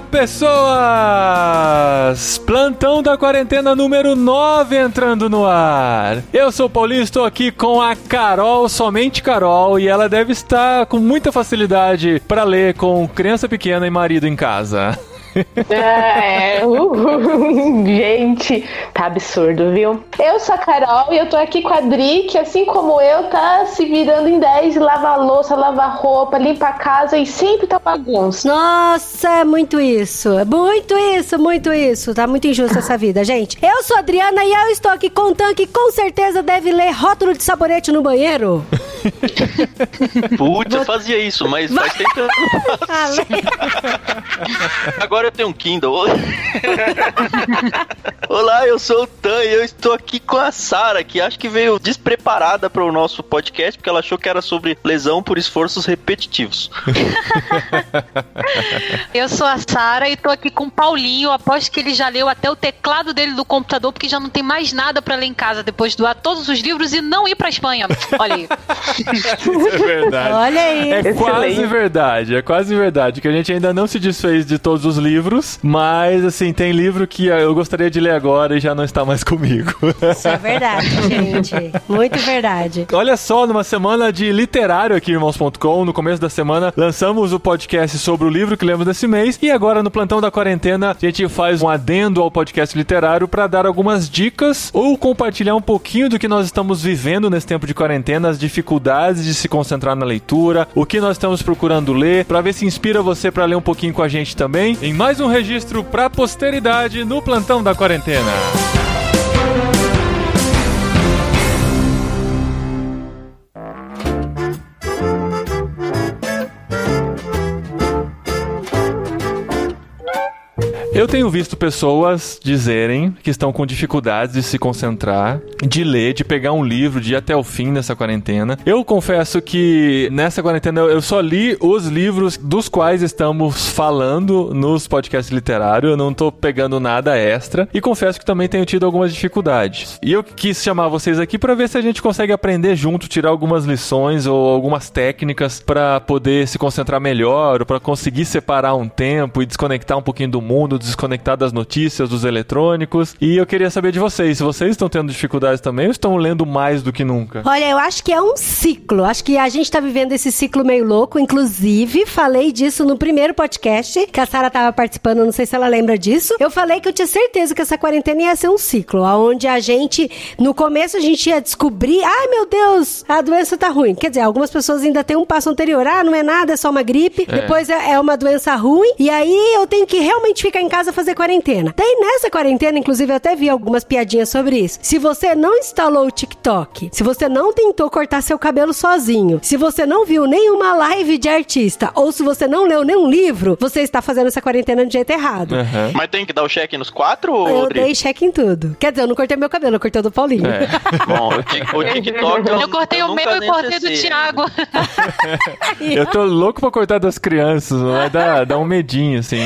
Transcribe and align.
Pessoas! 0.00 0.62
Plantão 2.38 3.02
da 3.02 3.18
quarentena 3.18 3.74
número 3.74 4.16
9 4.16 4.76
entrando 4.76 5.28
no 5.28 5.44
ar. 5.44 6.22
Eu 6.32 6.50
sou 6.50 6.66
o 6.66 6.70
Paulinho, 6.70 7.02
estou 7.02 7.24
aqui 7.24 7.50
com 7.50 7.82
a 7.82 7.94
Carol, 7.94 8.68
somente 8.68 9.22
Carol, 9.22 9.78
e 9.78 9.88
ela 9.88 10.08
deve 10.08 10.32
estar 10.32 10.86
com 10.86 10.98
muita 10.98 11.30
facilidade 11.30 12.22
para 12.26 12.44
ler 12.44 12.74
com 12.74 13.06
criança 13.08 13.48
pequena 13.48 13.86
e 13.86 13.90
marido 13.90 14.26
em 14.26 14.36
casa. 14.36 14.98
É, 15.70 16.64
uh, 16.64 17.86
gente, 17.86 18.68
tá 18.92 19.06
absurdo, 19.06 19.72
viu? 19.72 20.02
Eu 20.18 20.38
sou 20.38 20.54
a 20.54 20.58
Carol 20.58 21.12
e 21.12 21.18
eu 21.18 21.28
tô 21.28 21.36
aqui 21.36 21.62
com 21.62 21.72
a 21.72 21.80
Dri, 21.80 22.24
que 22.24 22.38
assim 22.38 22.64
como 22.64 23.00
eu, 23.00 23.24
tá 23.24 23.66
se 23.66 23.84
virando 23.84 24.28
em 24.28 24.38
10, 24.38 24.76
lava 24.76 25.16
louça, 25.16 25.54
lava 25.56 25.86
roupa, 25.86 26.38
limpa 26.38 26.68
a 26.68 26.72
casa 26.72 27.16
e 27.16 27.26
sempre 27.26 27.66
tá 27.66 27.78
bagunça. 27.78 28.48
Nossa, 28.48 29.28
é 29.28 29.44
muito 29.44 29.80
isso. 29.80 30.38
É 30.38 30.44
muito 30.44 30.96
isso, 30.96 31.38
muito 31.38 31.72
isso. 31.72 32.14
Tá 32.14 32.26
muito 32.26 32.46
injusta 32.46 32.78
essa 32.78 32.96
vida, 32.96 33.24
gente. 33.24 33.58
Eu 33.62 33.82
sou 33.82 33.96
a 33.96 34.00
Adriana 34.00 34.44
e 34.44 34.52
eu 34.52 34.68
estou 34.68 34.90
aqui 34.90 35.08
contando 35.08 35.54
que 35.54 35.66
com 35.66 35.90
certeza 35.92 36.42
deve 36.42 36.72
ler 36.72 36.90
rótulo 36.90 37.32
de 37.34 37.42
sabonete 37.42 37.90
no 37.90 38.02
banheiro. 38.02 38.64
Putz, 40.36 40.74
eu 40.74 40.84
fazia 40.84 41.18
isso, 41.18 41.48
mas 41.48 41.72
faz 41.72 41.92
tempo 41.94 42.12
que 42.12 42.20
eu 42.20 42.28
não 42.28 42.78
faço. 42.86 43.20
Agora 45.00 45.21
eu 45.26 45.32
tenho 45.32 45.48
um 45.48 45.52
Kindle. 45.52 46.06
Olá, 48.28 48.66
eu 48.66 48.78
sou 48.78 49.02
o 49.02 49.06
Tan 49.06 49.42
e 49.44 49.54
eu 49.54 49.64
estou 49.64 49.92
aqui 49.92 50.18
com 50.18 50.36
a 50.36 50.50
Sara, 50.50 51.04
que 51.04 51.20
acho 51.20 51.38
que 51.38 51.48
veio 51.48 51.78
despreparada 51.78 52.70
para 52.70 52.84
o 52.84 52.90
nosso 52.90 53.22
podcast, 53.22 53.78
porque 53.78 53.88
ela 53.88 54.00
achou 54.00 54.16
que 54.16 54.28
era 54.28 54.40
sobre 54.40 54.78
lesão 54.84 55.22
por 55.22 55.38
esforços 55.38 55.86
repetitivos. 55.86 56.70
Eu 59.12 59.28
sou 59.28 59.46
a 59.46 59.58
Sara 59.58 60.08
e 60.08 60.16
tô 60.16 60.30
aqui 60.30 60.50
com 60.50 60.64
o 60.64 60.70
Paulinho. 60.70 61.30
Aposto 61.30 61.70
que 61.70 61.80
ele 61.80 61.92
já 61.92 62.08
leu 62.08 62.28
até 62.28 62.50
o 62.50 62.56
teclado 62.56 63.12
dele 63.12 63.32
do 63.32 63.44
computador, 63.44 63.92
porque 63.92 64.08
já 64.08 64.18
não 64.18 64.30
tem 64.30 64.42
mais 64.42 64.72
nada 64.72 65.02
pra 65.02 65.16
ler 65.16 65.26
em 65.26 65.34
casa 65.34 65.62
depois 65.62 65.92
de 65.92 65.98
doar 65.98 66.14
todos 66.14 66.48
os 66.48 66.60
livros 66.60 66.92
e 66.92 67.00
não 67.00 67.28
ir 67.28 67.34
pra 67.34 67.48
Espanha. 67.48 67.86
Olha 68.18 68.34
aí. 68.34 68.48
Isso 69.12 69.52
é 69.68 69.78
verdade. 69.78 70.32
Olha 70.32 70.60
aí. 70.60 70.92
É 70.92 70.98
Excelente. 71.00 71.18
quase 71.18 71.66
verdade, 71.66 72.36
é 72.36 72.42
quase 72.42 72.74
verdade, 72.74 73.20
que 73.20 73.28
a 73.28 73.32
gente 73.32 73.52
ainda 73.52 73.74
não 73.74 73.86
se 73.86 73.98
desfez 73.98 74.46
de 74.46 74.58
todos 74.58 74.86
os 74.86 74.96
livros, 74.96 75.11
mas 75.62 76.24
assim, 76.24 76.52
tem 76.52 76.72
livro 76.72 77.06
que 77.06 77.26
eu 77.26 77.54
gostaria 77.54 77.90
de 77.90 78.00
ler 78.00 78.12
agora 78.12 78.56
e 78.56 78.60
já 78.60 78.74
não 78.74 78.84
está 78.84 79.04
mais 79.04 79.22
comigo. 79.24 79.72
Isso 80.10 80.28
é 80.28 80.36
verdade, 80.36 80.88
gente. 81.08 81.54
Muito 81.88 82.18
verdade. 82.18 82.86
Olha 82.92 83.16
só, 83.16 83.46
numa 83.46 83.64
semana 83.64 84.12
de 84.12 84.30
literário 84.32 84.96
aqui, 84.96 85.12
irmãos.com, 85.12 85.84
no 85.84 85.92
começo 85.92 86.20
da 86.20 86.28
semana, 86.28 86.72
lançamos 86.76 87.32
o 87.32 87.40
podcast 87.40 87.98
sobre 87.98 88.26
o 88.26 88.30
livro 88.30 88.56
que 88.56 88.64
lemos 88.64 88.86
desse 88.86 89.06
mês 89.06 89.38
e 89.42 89.50
agora 89.50 89.82
no 89.82 89.90
plantão 89.90 90.20
da 90.20 90.30
quarentena 90.30 90.90
a 90.90 90.96
gente 90.98 91.28
faz 91.28 91.62
um 91.62 91.68
adendo 91.68 92.20
ao 92.22 92.30
podcast 92.30 92.76
literário 92.76 93.28
para 93.28 93.46
dar 93.46 93.66
algumas 93.66 94.08
dicas 94.08 94.70
ou 94.72 94.96
compartilhar 94.96 95.54
um 95.54 95.60
pouquinho 95.60 96.08
do 96.08 96.18
que 96.18 96.28
nós 96.28 96.46
estamos 96.46 96.82
vivendo 96.82 97.30
nesse 97.30 97.46
tempo 97.46 97.66
de 97.66 97.74
quarentena, 97.74 98.28
as 98.28 98.38
dificuldades 98.38 99.24
de 99.24 99.34
se 99.34 99.48
concentrar 99.48 99.96
na 99.96 100.04
leitura, 100.04 100.68
o 100.74 100.86
que 100.86 101.00
nós 101.00 101.16
estamos 101.16 101.42
procurando 101.42 101.92
ler, 101.92 102.24
para 102.24 102.40
ver 102.40 102.52
se 102.52 102.64
inspira 102.64 103.02
você 103.02 103.30
para 103.30 103.44
ler 103.44 103.56
um 103.56 103.62
pouquinho 103.62 103.92
com 103.92 104.02
a 104.02 104.08
gente 104.08 104.36
também, 104.36 104.76
em 104.82 104.92
mais 105.02 105.18
um 105.18 105.26
registro 105.26 105.82
para 105.82 106.08
posteridade 106.08 107.04
no 107.04 107.20
plantão 107.20 107.60
da 107.60 107.74
quarentena. 107.74 108.30
Eu 121.02 121.08
tenho 121.08 121.28
visto 121.28 121.56
pessoas 121.56 122.38
dizerem 122.40 123.12
que 123.24 123.30
estão 123.30 123.52
com 123.52 123.66
dificuldades 123.66 124.36
de 124.36 124.42
se 124.44 124.56
concentrar, 124.56 125.40
de 125.60 125.82
ler, 125.82 126.14
de 126.14 126.22
pegar 126.22 126.52
um 126.52 126.62
livro, 126.62 127.00
de 127.00 127.14
ir 127.14 127.16
até 127.16 127.34
o 127.34 127.42
fim 127.42 127.72
nessa 127.72 127.96
quarentena. 127.96 128.56
Eu 128.64 128.84
confesso 128.84 129.42
que 129.42 130.08
nessa 130.12 130.40
quarentena 130.44 130.80
eu 130.82 131.02
só 131.02 131.18
li 131.18 131.56
os 131.58 131.88
livros 131.88 132.36
dos 132.36 132.68
quais 132.68 133.02
estamos 133.02 133.70
falando 133.70 134.54
nos 134.54 134.86
podcasts 134.86 135.34
literários. 135.34 135.90
Eu 135.90 135.96
não 135.96 136.14
tô 136.14 136.30
pegando 136.30 136.78
nada 136.78 137.18
extra 137.18 137.68
e 137.74 137.80
confesso 137.80 138.20
que 138.20 138.24
também 138.24 138.48
tenho 138.48 138.64
tido 138.64 138.86
algumas 138.86 139.12
dificuldades. 139.12 139.98
E 140.04 140.12
eu 140.12 140.22
quis 140.22 140.62
chamar 140.62 140.86
vocês 140.86 141.18
aqui 141.18 141.36
para 141.36 141.56
ver 141.56 141.68
se 141.68 141.76
a 141.76 141.82
gente 141.82 142.00
consegue 142.00 142.32
aprender 142.32 142.76
junto, 142.76 143.08
tirar 143.08 143.30
algumas 143.30 143.64
lições 143.64 144.24
ou 144.24 144.50
algumas 144.50 144.88
técnicas 144.88 145.58
para 145.58 145.98
poder 145.98 146.46
se 146.46 146.60
concentrar 146.60 147.00
melhor, 147.00 147.58
ou 147.58 147.66
para 147.66 147.80
conseguir 147.80 148.24
separar 148.24 148.76
um 148.76 148.86
tempo 148.86 149.42
e 149.42 149.46
desconectar 149.46 149.98
um 149.98 150.02
pouquinho 150.02 150.30
do 150.30 150.40
mundo, 150.40 150.78
desconectar 150.92 151.36
das 151.36 151.52
notícias, 151.52 152.08
dos 152.08 152.24
eletrônicos. 152.24 153.14
E 153.20 153.36
eu 153.36 153.46
queria 153.46 153.70
saber 153.70 153.92
de 153.92 153.98
vocês, 153.98 154.38
se 154.38 154.42
vocês 154.42 154.72
estão 154.72 154.88
tendo 154.88 155.10
dificuldades 155.10 155.60
também 155.60 155.86
ou 155.86 155.92
estão 155.92 156.16
lendo 156.16 156.46
mais 156.46 156.82
do 156.82 156.92
que 156.92 157.04
nunca? 157.04 157.42
Olha, 157.44 157.68
eu 157.68 157.78
acho 157.78 158.04
que 158.04 158.12
é 158.12 158.20
um 158.20 158.36
ciclo. 158.36 159.04
Acho 159.04 159.24
que 159.24 159.36
a 159.36 159.48
gente 159.48 159.70
tá 159.70 159.80
vivendo 159.80 160.12
esse 160.12 160.30
ciclo 160.30 160.64
meio 160.64 160.84
louco. 160.84 161.18
Inclusive, 161.18 162.06
falei 162.06 162.52
disso 162.52 162.84
no 162.84 162.96
primeiro 162.96 163.34
podcast, 163.34 164.06
que 164.06 164.20
a 164.20 164.26
Sara 164.26 164.50
tava 164.50 164.72
participando, 164.72 165.24
não 165.24 165.32
sei 165.32 165.46
se 165.46 165.56
ela 165.56 165.68
lembra 165.68 165.96
disso. 165.96 166.34
Eu 166.38 166.50
falei 166.50 166.80
que 166.80 166.88
eu 166.88 166.92
tinha 166.92 167.06
certeza 167.06 167.54
que 167.54 167.62
essa 167.62 167.78
quarentena 167.78 168.22
ia 168.22 168.36
ser 168.36 168.48
um 168.48 168.58
ciclo, 168.58 169.02
onde 169.02 169.46
a 169.46 169.60
gente, 169.60 170.10
no 170.38 170.54
começo, 170.54 170.96
a 170.96 171.00
gente 171.00 171.28
ia 171.28 171.40
descobrir, 171.40 172.02
ai 172.02 172.28
meu 172.28 172.46
Deus, 172.46 173.04
a 173.08 173.20
doença 173.20 173.56
tá 173.56 173.68
ruim. 173.68 173.94
Quer 173.94 174.10
dizer, 174.10 174.22
algumas 174.22 174.50
pessoas 174.50 174.82
ainda 174.82 175.04
têm 175.04 175.16
um 175.16 175.24
passo 175.24 175.48
anterior, 175.50 175.86
ah, 175.86 176.04
não 176.04 176.14
é 176.14 176.22
nada, 176.22 176.52
é 176.52 176.56
só 176.56 176.70
uma 176.70 176.82
gripe. 176.82 177.26
É. 177.28 177.40
Depois 177.40 177.68
é, 177.68 177.92
é 177.92 178.00
uma 178.00 178.16
doença 178.16 178.54
ruim. 178.56 178.92
E 178.98 179.08
aí 179.08 179.54
eu 179.54 179.66
tenho 179.66 179.86
que 179.86 179.98
realmente 179.98 180.42
ficar 180.42 180.60
em 180.60 180.68
casa 180.68 180.81
fazer 180.90 181.14
quarentena. 181.14 181.74
Daí 181.76 181.98
nessa 182.00 182.30
quarentena, 182.30 182.78
inclusive, 182.78 183.12
eu 183.12 183.16
até 183.16 183.36
vi 183.36 183.50
algumas 183.50 183.84
piadinhas 183.84 184.30
sobre 184.30 184.58
isso. 184.58 184.78
Se 184.80 184.98
você 184.98 185.34
não 185.34 185.54
instalou 185.58 186.06
o 186.06 186.10
TikTok, 186.10 186.88
se 186.90 187.02
você 187.02 187.28
não 187.28 187.52
tentou 187.52 187.90
cortar 187.90 188.22
seu 188.22 188.38
cabelo 188.38 188.72
sozinho, 188.72 189.38
se 189.42 189.58
você 189.58 189.84
não 189.84 190.06
viu 190.06 190.24
nenhuma 190.26 190.74
live 190.74 191.18
de 191.18 191.28
artista, 191.28 191.90
ou 191.94 192.10
se 192.10 192.22
você 192.22 192.46
não 192.46 192.64
leu 192.66 192.82
nenhum 192.84 193.06
livro, 193.10 193.58
você 193.60 193.82
está 193.82 194.00
fazendo 194.00 194.28
essa 194.28 194.40
quarentena 194.40 194.86
de 194.86 194.94
jeito 194.94 195.10
errado. 195.10 195.54
Aham. 195.56 195.90
Mas 195.94 196.08
tem 196.08 196.24
que 196.24 196.32
dar 196.32 196.42
o 196.44 196.48
cheque 196.48 196.78
nos 196.78 196.88
quatro, 196.88 197.34
ou 197.34 197.48
Eu 197.48 197.68
dei 197.68 197.94
cheque 197.94 198.24
em 198.24 198.32
tudo. 198.32 198.74
Quer 198.80 198.92
dizer, 198.92 199.02
eu 199.02 199.08
não 199.08 199.14
cortei 199.14 199.36
meu 199.36 199.50
cabelo, 199.50 199.76
eu 199.76 199.80
cortei 199.80 200.00
o 200.00 200.02
do 200.02 200.10
Paulinho. 200.10 200.46
É. 200.46 200.68
Bom, 201.06 201.28
o, 201.34 201.42
Tik- 201.42 201.76
o 201.76 201.84
TikTok 201.84 202.48
eu, 202.48 202.60
Eu 202.60 202.68
cortei 202.70 203.02
o 203.02 203.08
nunca 203.08 203.30
meu 203.34 203.42
e 203.42 203.46
cortei 203.46 203.78
do. 203.78 203.92
Thiago. 203.92 204.42
Eu 205.80 206.06
tô 206.06 206.22
louco 206.24 206.60
pra 206.60 206.70
cortar 206.70 206.98
das 206.98 207.18
crianças, 207.18 207.80
vai 207.82 208.08
dar, 208.08 208.46
dar 208.46 208.58
um 208.58 208.64
medinho, 208.64 209.18
assim. 209.18 209.40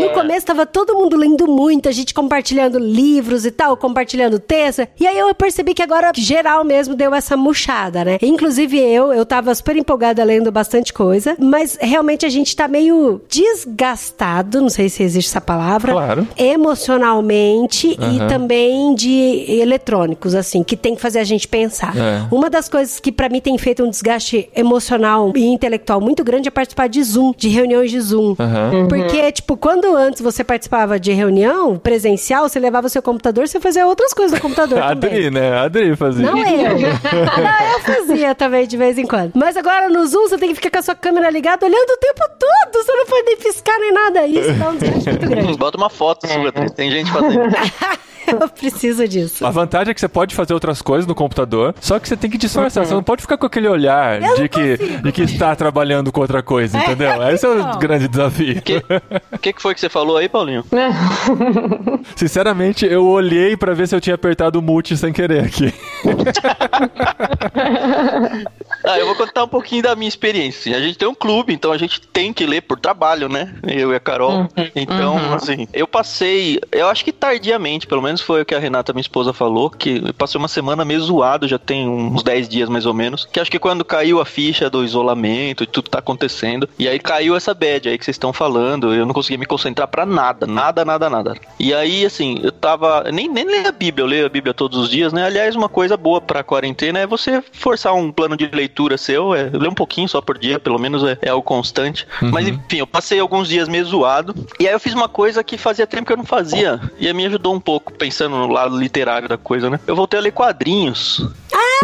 No 0.00 0.10
começo 0.10 0.46
tava 0.46 0.64
todo 0.72 0.94
mundo 0.94 1.16
lendo 1.16 1.46
muito, 1.46 1.88
a 1.88 1.92
gente 1.92 2.14
compartilhando 2.14 2.78
livros 2.78 3.44
e 3.44 3.50
tal, 3.50 3.76
compartilhando 3.76 4.38
texto. 4.38 4.86
E 4.98 5.06
aí 5.06 5.18
eu 5.18 5.32
percebi 5.34 5.74
que 5.74 5.82
agora 5.82 6.12
geral 6.14 6.64
mesmo 6.64 6.94
deu 6.94 7.14
essa 7.14 7.36
murchada, 7.36 8.04
né? 8.04 8.18
Inclusive 8.22 8.78
eu, 8.78 9.12
eu 9.12 9.24
tava 9.24 9.54
super 9.54 9.76
empolgada 9.76 10.24
lendo 10.24 10.50
bastante 10.50 10.92
coisa, 10.92 11.36
mas 11.38 11.78
realmente 11.80 12.24
a 12.24 12.28
gente 12.28 12.56
tá 12.56 12.66
meio 12.66 13.20
desgastado, 13.28 14.60
não 14.60 14.68
sei 14.68 14.88
se 14.88 15.02
existe 15.02 15.28
essa 15.28 15.40
palavra. 15.40 15.92
Claro. 15.92 16.28
Emocionalmente 16.36 17.96
Aham. 18.00 18.14
e 18.14 18.28
também 18.28 18.94
de 18.94 19.44
eletrônicos, 19.60 20.34
assim, 20.34 20.62
que 20.62 20.76
tem 20.76 20.94
que 20.94 21.00
fazer 21.00 21.18
a 21.18 21.24
gente 21.24 21.46
pensar. 21.46 21.96
É. 21.96 22.26
Uma 22.30 22.48
das 22.48 22.68
coisas 22.68 22.98
que 22.98 23.12
pra 23.12 23.28
mim 23.28 23.40
tem 23.40 23.56
feito 23.58 23.84
um 23.84 23.90
desgaste 23.90 24.48
emocional 24.56 25.32
e 25.36 25.44
intelectual 25.44 26.00
muito 26.00 26.24
grande 26.24 26.48
é 26.48 26.50
participar 26.50 26.88
de 26.88 27.02
Zoom, 27.02 27.32
de 27.36 27.48
reuniões 27.48 27.90
de 27.90 28.00
Zoom. 28.00 28.34
Aham. 28.38 28.88
Porque, 28.88 29.32
tipo, 29.32 29.56
quando 29.56 29.94
antes 29.96 30.22
você 30.22 30.42
participava 30.42 30.61
de 31.00 31.12
reunião 31.12 31.78
presencial, 31.78 32.48
você 32.48 32.58
levava 32.58 32.88
seu 32.88 33.02
computador, 33.02 33.46
você 33.48 33.60
fazia 33.60 33.86
outras 33.86 34.12
coisas 34.12 34.32
no 34.36 34.40
computador 34.40 34.78
A 34.82 34.88
também. 34.90 35.10
Adri, 35.10 35.30
né? 35.30 35.52
A 35.52 35.62
Adri 35.62 35.96
fazia. 35.96 36.26
Não 36.26 36.38
eu. 36.38 36.78
Não, 37.12 37.72
eu 37.72 37.80
fazia 37.80 38.34
também 38.34 38.66
de 38.66 38.76
vez 38.76 38.98
em 38.98 39.06
quando. 39.06 39.32
Mas 39.34 39.56
agora 39.56 39.88
no 39.88 40.06
Zoom 40.06 40.28
você 40.28 40.38
tem 40.38 40.48
que 40.50 40.54
ficar 40.56 40.70
com 40.70 40.78
a 40.78 40.82
sua 40.82 40.94
câmera 40.94 41.30
ligada 41.30 41.66
olhando 41.66 41.90
o 41.90 41.96
tempo 41.96 42.20
todo. 42.38 42.82
Você 42.84 42.92
não 42.92 43.06
pode 43.06 43.26
nem 43.26 43.36
piscar 43.36 43.78
nem 43.78 43.92
nada. 43.92 44.26
Isso 44.26 44.52
dá 44.54 44.68
um 44.70 44.76
desgaste 44.76 45.08
muito 45.10 45.26
grande. 45.28 45.56
Bota 45.58 45.76
uma 45.76 45.90
foto 45.90 46.26
sua, 46.26 46.52
tem- 46.52 46.68
tem 46.68 46.90
gente 46.90 47.10
fazendo. 47.10 47.42
Eu 48.24 48.48
preciso 48.48 49.06
disso. 49.08 49.44
A 49.44 49.50
vantagem 49.50 49.90
é 49.90 49.94
que 49.94 50.00
você 50.00 50.08
pode 50.08 50.34
fazer 50.34 50.54
outras 50.54 50.80
coisas 50.80 51.06
no 51.06 51.14
computador, 51.14 51.74
só 51.80 51.98
que 51.98 52.08
você 52.08 52.16
tem 52.16 52.30
que 52.30 52.38
disfarçar. 52.38 52.86
Você 52.86 52.94
não 52.94 53.02
pode 53.02 53.20
ficar 53.20 53.36
com 53.36 53.44
aquele 53.46 53.68
olhar 53.68 54.20
de 54.20 54.48
que, 54.48 54.78
consigo. 54.78 55.02
de 55.02 55.12
que 55.12 55.22
está 55.22 55.54
trabalhando 55.56 56.10
com 56.12 56.20
outra 56.20 56.40
coisa, 56.42 56.78
entendeu? 56.78 57.10
Esse 57.30 57.44
é 57.44 57.48
o 57.48 57.56
não. 57.56 57.78
grande 57.78 58.06
desafio. 58.08 58.58
O 59.32 59.38
que, 59.38 59.52
que 59.52 59.60
foi 59.60 59.74
que 59.74 59.80
você 59.80 59.88
falou 59.88 60.16
aí, 60.16 60.28
Paulinho? 60.42 60.64
Sinceramente, 62.16 62.84
eu 62.84 63.06
olhei 63.06 63.56
pra 63.56 63.74
ver 63.74 63.86
se 63.86 63.94
eu 63.94 64.00
tinha 64.00 64.14
apertado 64.14 64.58
o 64.58 64.62
mute 64.62 64.96
sem 64.96 65.12
querer 65.12 65.44
aqui. 65.44 65.72
Ah, 68.84 68.98
eu 68.98 69.06
vou 69.06 69.14
contar 69.14 69.44
um 69.44 69.48
pouquinho 69.48 69.82
da 69.82 69.94
minha 69.94 70.08
experiência. 70.08 70.76
A 70.76 70.80
gente 70.80 70.98
tem 70.98 71.06
um 71.06 71.14
clube, 71.14 71.52
então 71.52 71.70
a 71.70 71.78
gente 71.78 72.00
tem 72.00 72.32
que 72.32 72.44
ler 72.44 72.62
por 72.62 72.78
trabalho, 72.78 73.28
né? 73.28 73.54
Eu 73.62 73.92
e 73.92 73.96
a 73.96 74.00
Carol. 74.00 74.32
Uhum. 74.32 74.48
Então, 74.74 75.34
assim, 75.34 75.68
eu 75.72 75.86
passei, 75.86 76.58
eu 76.72 76.88
acho 76.88 77.04
que 77.04 77.12
tardiamente, 77.12 77.86
pelo 77.86 78.02
menos 78.02 78.20
foi 78.20 78.42
o 78.42 78.44
que 78.44 78.54
a 78.54 78.58
Renata, 78.58 78.92
minha 78.92 79.02
esposa, 79.02 79.32
falou, 79.32 79.70
que 79.70 80.02
eu 80.04 80.14
passei 80.14 80.38
uma 80.38 80.48
semana 80.48 80.84
meio 80.84 81.00
zoado, 81.00 81.46
já 81.46 81.58
tem 81.58 81.88
uns 81.88 82.22
10 82.22 82.48
dias 82.48 82.68
mais 82.68 82.84
ou 82.84 82.92
menos. 82.92 83.28
Que 83.30 83.38
acho 83.38 83.50
que 83.50 83.58
quando 83.58 83.84
caiu 83.84 84.20
a 84.20 84.24
ficha 84.24 84.68
do 84.68 84.84
isolamento 84.84 85.62
e 85.62 85.66
tudo 85.66 85.88
tá 85.88 86.00
acontecendo, 86.00 86.68
e 86.78 86.88
aí 86.88 86.98
caiu 86.98 87.36
essa 87.36 87.54
bad 87.54 87.88
aí 87.88 87.96
que 87.96 88.04
vocês 88.04 88.16
estão 88.16 88.32
falando, 88.32 88.92
eu 88.92 89.06
não 89.06 89.14
conseguia 89.14 89.38
me 89.38 89.46
concentrar 89.46 89.86
pra 89.86 90.04
nada, 90.04 90.31
nada, 90.46 90.84
nada, 90.84 91.10
nada. 91.10 91.34
E 91.58 91.72
aí, 91.72 92.04
assim, 92.04 92.40
eu 92.42 92.52
tava. 92.52 93.04
Nem, 93.12 93.28
nem 93.28 93.44
leio 93.44 93.68
a 93.68 93.72
Bíblia, 93.72 94.02
eu 94.04 94.08
leio 94.08 94.26
a 94.26 94.28
Bíblia 94.28 94.54
todos 94.54 94.78
os 94.78 94.90
dias, 94.90 95.12
né? 95.12 95.24
Aliás, 95.24 95.54
uma 95.54 95.68
coisa 95.68 95.96
boa 95.96 96.20
pra 96.20 96.42
quarentena 96.42 96.98
é 96.98 97.06
você 97.06 97.42
forçar 97.52 97.94
um 97.94 98.10
plano 98.10 98.36
de 98.36 98.46
leitura 98.46 98.98
seu, 98.98 99.34
é 99.34 99.50
ler 99.52 99.68
um 99.68 99.74
pouquinho 99.74 100.08
só 100.08 100.20
por 100.20 100.38
dia, 100.38 100.58
pelo 100.58 100.78
menos 100.78 101.04
é, 101.04 101.18
é 101.22 101.32
o 101.32 101.42
constante. 101.42 102.06
Mas 102.20 102.48
enfim, 102.48 102.78
eu 102.78 102.86
passei 102.86 103.20
alguns 103.20 103.48
dias 103.48 103.68
meio 103.68 103.84
zoado. 103.84 104.34
E 104.58 104.66
aí 104.66 104.72
eu 104.72 104.80
fiz 104.80 104.94
uma 104.94 105.08
coisa 105.08 105.42
que 105.44 105.56
fazia 105.56 105.86
tempo 105.86 106.06
que 106.06 106.12
eu 106.12 106.16
não 106.16 106.24
fazia. 106.24 106.80
E 106.98 107.12
me 107.12 107.26
ajudou 107.26 107.54
um 107.54 107.60
pouco, 107.60 107.92
pensando 107.92 108.36
no 108.36 108.48
lado 108.48 108.78
literário 108.78 109.28
da 109.28 109.36
coisa, 109.36 109.68
né? 109.70 109.78
Eu 109.86 109.96
voltei 109.96 110.18
a 110.18 110.22
ler 110.22 110.32
quadrinhos. 110.32 111.26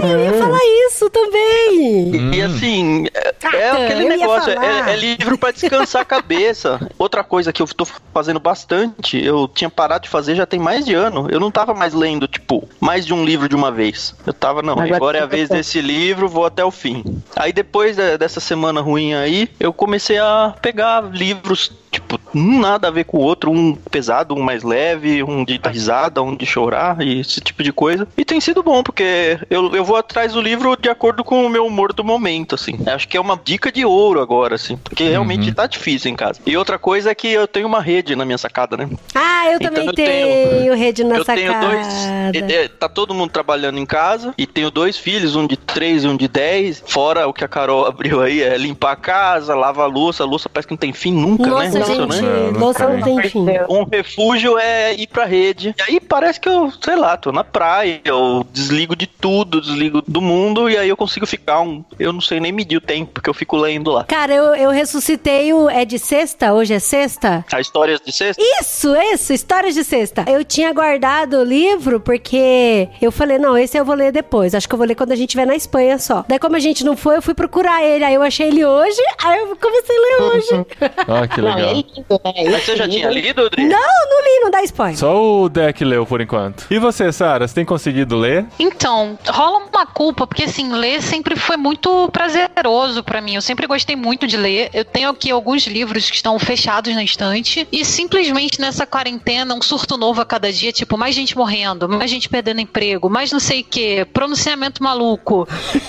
Eu 0.02 0.20
ia 0.24 0.32
falar 0.34 0.58
isso 0.88 1.10
também. 1.10 2.34
E 2.34 2.42
assim, 2.42 3.06
é, 3.14 3.56
é 3.56 3.70
aquele 3.84 4.04
negócio, 4.08 4.52
é, 4.52 4.92
é 4.92 4.96
livro 4.96 5.36
pra 5.38 5.50
descansar 5.50 6.02
a 6.02 6.04
cabeça. 6.04 6.80
Outra 6.98 7.22
coisa 7.24 7.52
que 7.52 7.60
eu 7.62 7.66
tô 7.66 7.84
fazendo 8.12 8.40
bastante, 8.40 9.22
eu 9.22 9.48
tinha 9.48 9.68
parado 9.70 10.04
de 10.04 10.08
fazer 10.08 10.34
já 10.34 10.46
tem 10.46 10.58
mais 10.60 10.84
de 10.84 10.94
ano. 10.94 11.28
Eu 11.30 11.40
não 11.40 11.50
tava 11.50 11.74
mais 11.74 11.92
lendo, 11.94 12.26
tipo, 12.28 12.68
mais 12.80 13.04
de 13.04 13.12
um 13.12 13.24
livro 13.24 13.48
de 13.48 13.56
uma 13.56 13.70
vez. 13.70 14.14
Eu 14.26 14.32
tava, 14.32 14.62
não, 14.62 14.74
Agora 14.74 14.96
agora 14.96 15.18
é 15.18 15.22
a 15.22 15.26
vez 15.26 15.48
desse 15.48 15.80
livro, 15.80 16.28
vou 16.28 16.44
até 16.46 16.64
o 16.64 16.70
fim. 16.70 17.04
Aí 17.36 17.52
depois 17.52 17.96
de- 17.96 18.16
dessa 18.18 18.40
semana 18.40 18.80
ruim 18.80 19.14
aí, 19.14 19.48
eu 19.58 19.72
comecei 19.72 20.18
a 20.18 20.54
pegar 20.62 21.02
livros, 21.12 21.72
tipo, 21.90 22.07
um 22.34 22.60
nada 22.60 22.88
a 22.88 22.90
ver 22.90 23.04
com 23.04 23.16
o 23.18 23.20
outro, 23.20 23.50
um 23.50 23.74
pesado, 23.74 24.34
um 24.34 24.40
mais 24.42 24.62
leve, 24.62 25.22
um 25.22 25.44
de 25.44 25.58
dar 25.58 25.70
risada, 25.70 26.22
um 26.22 26.34
de 26.36 26.44
chorar 26.46 27.00
e 27.02 27.20
esse 27.20 27.40
tipo 27.40 27.62
de 27.62 27.72
coisa. 27.72 28.06
E 28.16 28.24
tem 28.24 28.40
sido 28.40 28.62
bom, 28.62 28.82
porque 28.82 29.38
eu, 29.50 29.74
eu 29.74 29.84
vou 29.84 29.96
atrás 29.96 30.32
do 30.32 30.40
livro 30.40 30.76
de 30.80 30.88
acordo 30.88 31.24
com 31.24 31.44
o 31.44 31.48
meu 31.48 31.66
humor 31.66 31.92
do 31.92 32.04
momento, 32.04 32.54
assim. 32.54 32.78
Acho 32.86 33.08
que 33.08 33.16
é 33.16 33.20
uma 33.20 33.38
dica 33.42 33.72
de 33.72 33.84
ouro 33.84 34.20
agora, 34.20 34.54
assim, 34.54 34.76
porque 34.76 35.08
realmente 35.08 35.52
tá 35.52 35.66
difícil 35.66 36.10
em 36.10 36.16
casa. 36.16 36.40
E 36.46 36.56
outra 36.56 36.78
coisa 36.78 37.10
é 37.10 37.14
que 37.14 37.28
eu 37.28 37.46
tenho 37.48 37.66
uma 37.66 37.80
rede 37.80 38.14
na 38.14 38.24
minha 38.24 38.38
sacada, 38.38 38.76
né? 38.76 38.88
Ah, 39.14 39.46
eu 39.50 39.56
Então 39.56 39.68
também 39.70 39.86
eu 39.86 39.92
tenho, 39.94 40.50
tenho- 40.50 40.74
rede 40.74 41.04
na 41.04 41.16
eu 41.16 41.24
tenho 41.24 41.60
dois. 41.60 41.86
sacada. 41.86 42.52
é, 42.52 42.68
Tá 42.68 42.88
todo 42.88 43.14
mundo 43.14 43.30
trabalhando 43.30 43.78
em 43.78 43.86
casa 43.86 44.32
e 44.38 44.46
tenho 44.46 44.70
dois 44.70 44.96
filhos, 44.96 45.34
um 45.34 45.46
de 45.46 45.56
três 45.56 46.04
e 46.04 46.08
um 46.08 46.16
de 46.16 46.28
dez. 46.28 46.82
Fora 46.86 47.26
o 47.26 47.32
que 47.32 47.44
a 47.44 47.48
Carol 47.48 47.84
abriu 47.88 48.20
aí, 48.22 48.42
é 48.42 48.56
limpar 48.56 48.92
a 48.92 48.96
casa, 48.96 49.54
lavar 49.54 49.86
a 49.86 49.88
louça. 49.88 50.22
A 50.22 50.26
louça 50.26 50.48
parece 50.48 50.68
que 50.68 50.72
não 50.74 50.78
tem 50.78 50.92
fim 50.92 51.12
nunca, 51.12 51.44
né? 51.44 51.50
Nossa, 51.70 51.84
gente, 51.84 51.97
Impressionante. 52.04 52.58
Não, 52.58 52.72
não 52.72 52.96
não 52.98 53.02
tem. 53.02 53.30
fim. 53.30 53.46
Um 53.68 53.84
refúgio 53.84 54.58
é 54.58 54.94
ir 54.94 55.06
pra 55.06 55.24
rede. 55.24 55.74
E 55.78 55.82
aí 55.82 56.00
parece 56.00 56.40
que 56.40 56.48
eu, 56.48 56.72
sei 56.82 56.96
lá, 56.96 57.16
tô 57.16 57.32
na 57.32 57.44
praia, 57.44 58.00
eu 58.04 58.46
desligo 58.52 58.94
de 58.96 59.06
tudo, 59.06 59.60
desligo 59.60 60.02
do 60.06 60.20
mundo, 60.20 60.68
e 60.68 60.76
aí 60.76 60.88
eu 60.88 60.96
consigo 60.96 61.26
ficar 61.26 61.60
um. 61.60 61.84
Eu 61.98 62.12
não 62.12 62.20
sei 62.20 62.40
nem 62.40 62.52
medir 62.52 62.76
o 62.76 62.80
tempo 62.80 63.20
que 63.20 63.28
eu 63.28 63.34
fico 63.34 63.56
lendo 63.56 63.90
lá. 63.90 64.04
Cara, 64.04 64.34
eu, 64.34 64.54
eu 64.54 64.70
ressuscitei 64.70 65.52
o. 65.52 65.68
É 65.68 65.84
de 65.84 65.98
sexta? 65.98 66.52
Hoje 66.52 66.74
é 66.74 66.78
sexta? 66.78 67.44
A 67.52 67.60
histórias 67.60 68.00
de 68.04 68.12
sexta? 68.12 68.42
Isso, 68.60 68.94
isso, 68.96 69.32
histórias 69.32 69.74
de 69.74 69.84
sexta. 69.84 70.24
Eu 70.28 70.44
tinha 70.44 70.72
guardado 70.72 71.38
o 71.38 71.44
livro 71.44 72.00
porque 72.00 72.88
eu 73.00 73.10
falei, 73.12 73.38
não, 73.38 73.56
esse 73.56 73.78
eu 73.78 73.84
vou 73.84 73.94
ler 73.94 74.12
depois. 74.12 74.54
Acho 74.54 74.68
que 74.68 74.74
eu 74.74 74.78
vou 74.78 74.86
ler 74.86 74.94
quando 74.94 75.12
a 75.12 75.16
gente 75.16 75.28
estiver 75.28 75.46
na 75.46 75.56
Espanha 75.56 75.98
só. 75.98 76.24
Daí, 76.28 76.38
como 76.38 76.56
a 76.56 76.60
gente 76.60 76.84
não 76.84 76.96
foi, 76.96 77.16
eu 77.16 77.22
fui 77.22 77.34
procurar 77.34 77.82
ele. 77.82 78.04
Aí 78.04 78.14
eu 78.14 78.22
achei 78.22 78.48
ele 78.48 78.64
hoje, 78.64 79.00
aí 79.22 79.38
eu 79.40 79.56
comecei 79.56 79.96
a 79.96 80.00
ler 80.00 80.22
hoje. 80.36 80.66
Ah, 81.08 81.26
que 81.26 81.40
Não, 81.40 81.48
é 81.50 81.54
legal. 81.54 81.84
Lindo, 81.94 82.20
né? 82.24 82.32
Mas 82.50 82.64
você 82.64 82.76
já 82.76 82.88
tinha 82.88 83.08
livro- 83.08 83.26
lido, 83.26 83.46
Adri? 83.46 83.64
não, 83.64 83.78
não 83.78 84.22
li, 84.24 84.40
não 84.42 84.50
dá 84.50 84.62
spoiler. 84.62 84.96
Só 84.98 85.42
o 85.42 85.48
deck 85.48 85.84
leu 85.84 86.04
por 86.06 86.20
enquanto. 86.20 86.66
E 86.70 86.78
você, 86.78 87.12
Sara, 87.12 87.46
você 87.46 87.54
tem 87.54 87.64
conseguido 87.64 88.16
ler? 88.16 88.46
Então, 88.58 89.18
rola 89.26 89.66
uma 89.72 89.86
culpa, 89.86 90.26
porque 90.26 90.44
assim, 90.44 90.72
ler 90.72 91.02
sempre 91.02 91.36
foi 91.36 91.56
muito 91.56 92.08
prazeroso 92.12 93.02
pra 93.02 93.20
mim. 93.20 93.34
Eu 93.34 93.42
sempre 93.42 93.66
gostei 93.66 93.96
muito 93.96 94.26
de 94.26 94.36
ler. 94.36 94.70
Eu 94.72 94.84
tenho 94.84 95.08
aqui 95.10 95.30
alguns 95.30 95.66
livros 95.66 96.08
que 96.10 96.16
estão 96.16 96.38
fechados 96.38 96.94
na 96.94 97.02
estante. 97.02 97.66
E 97.70 97.84
simplesmente 97.84 98.60
nessa 98.60 98.86
quarentena, 98.86 99.54
um 99.54 99.62
surto 99.62 99.96
novo 99.96 100.20
a 100.20 100.24
cada 100.26 100.52
dia, 100.52 100.72
tipo, 100.72 100.96
mais 100.96 101.14
gente 101.14 101.36
morrendo, 101.36 101.88
mais 101.88 102.10
gente 102.10 102.28
perdendo 102.28 102.60
emprego, 102.60 103.08
mais 103.10 103.32
não 103.32 103.40
sei 103.40 103.60
o 103.60 103.64
que, 103.64 104.04
pronunciamento 104.06 104.82
maluco. 104.82 105.46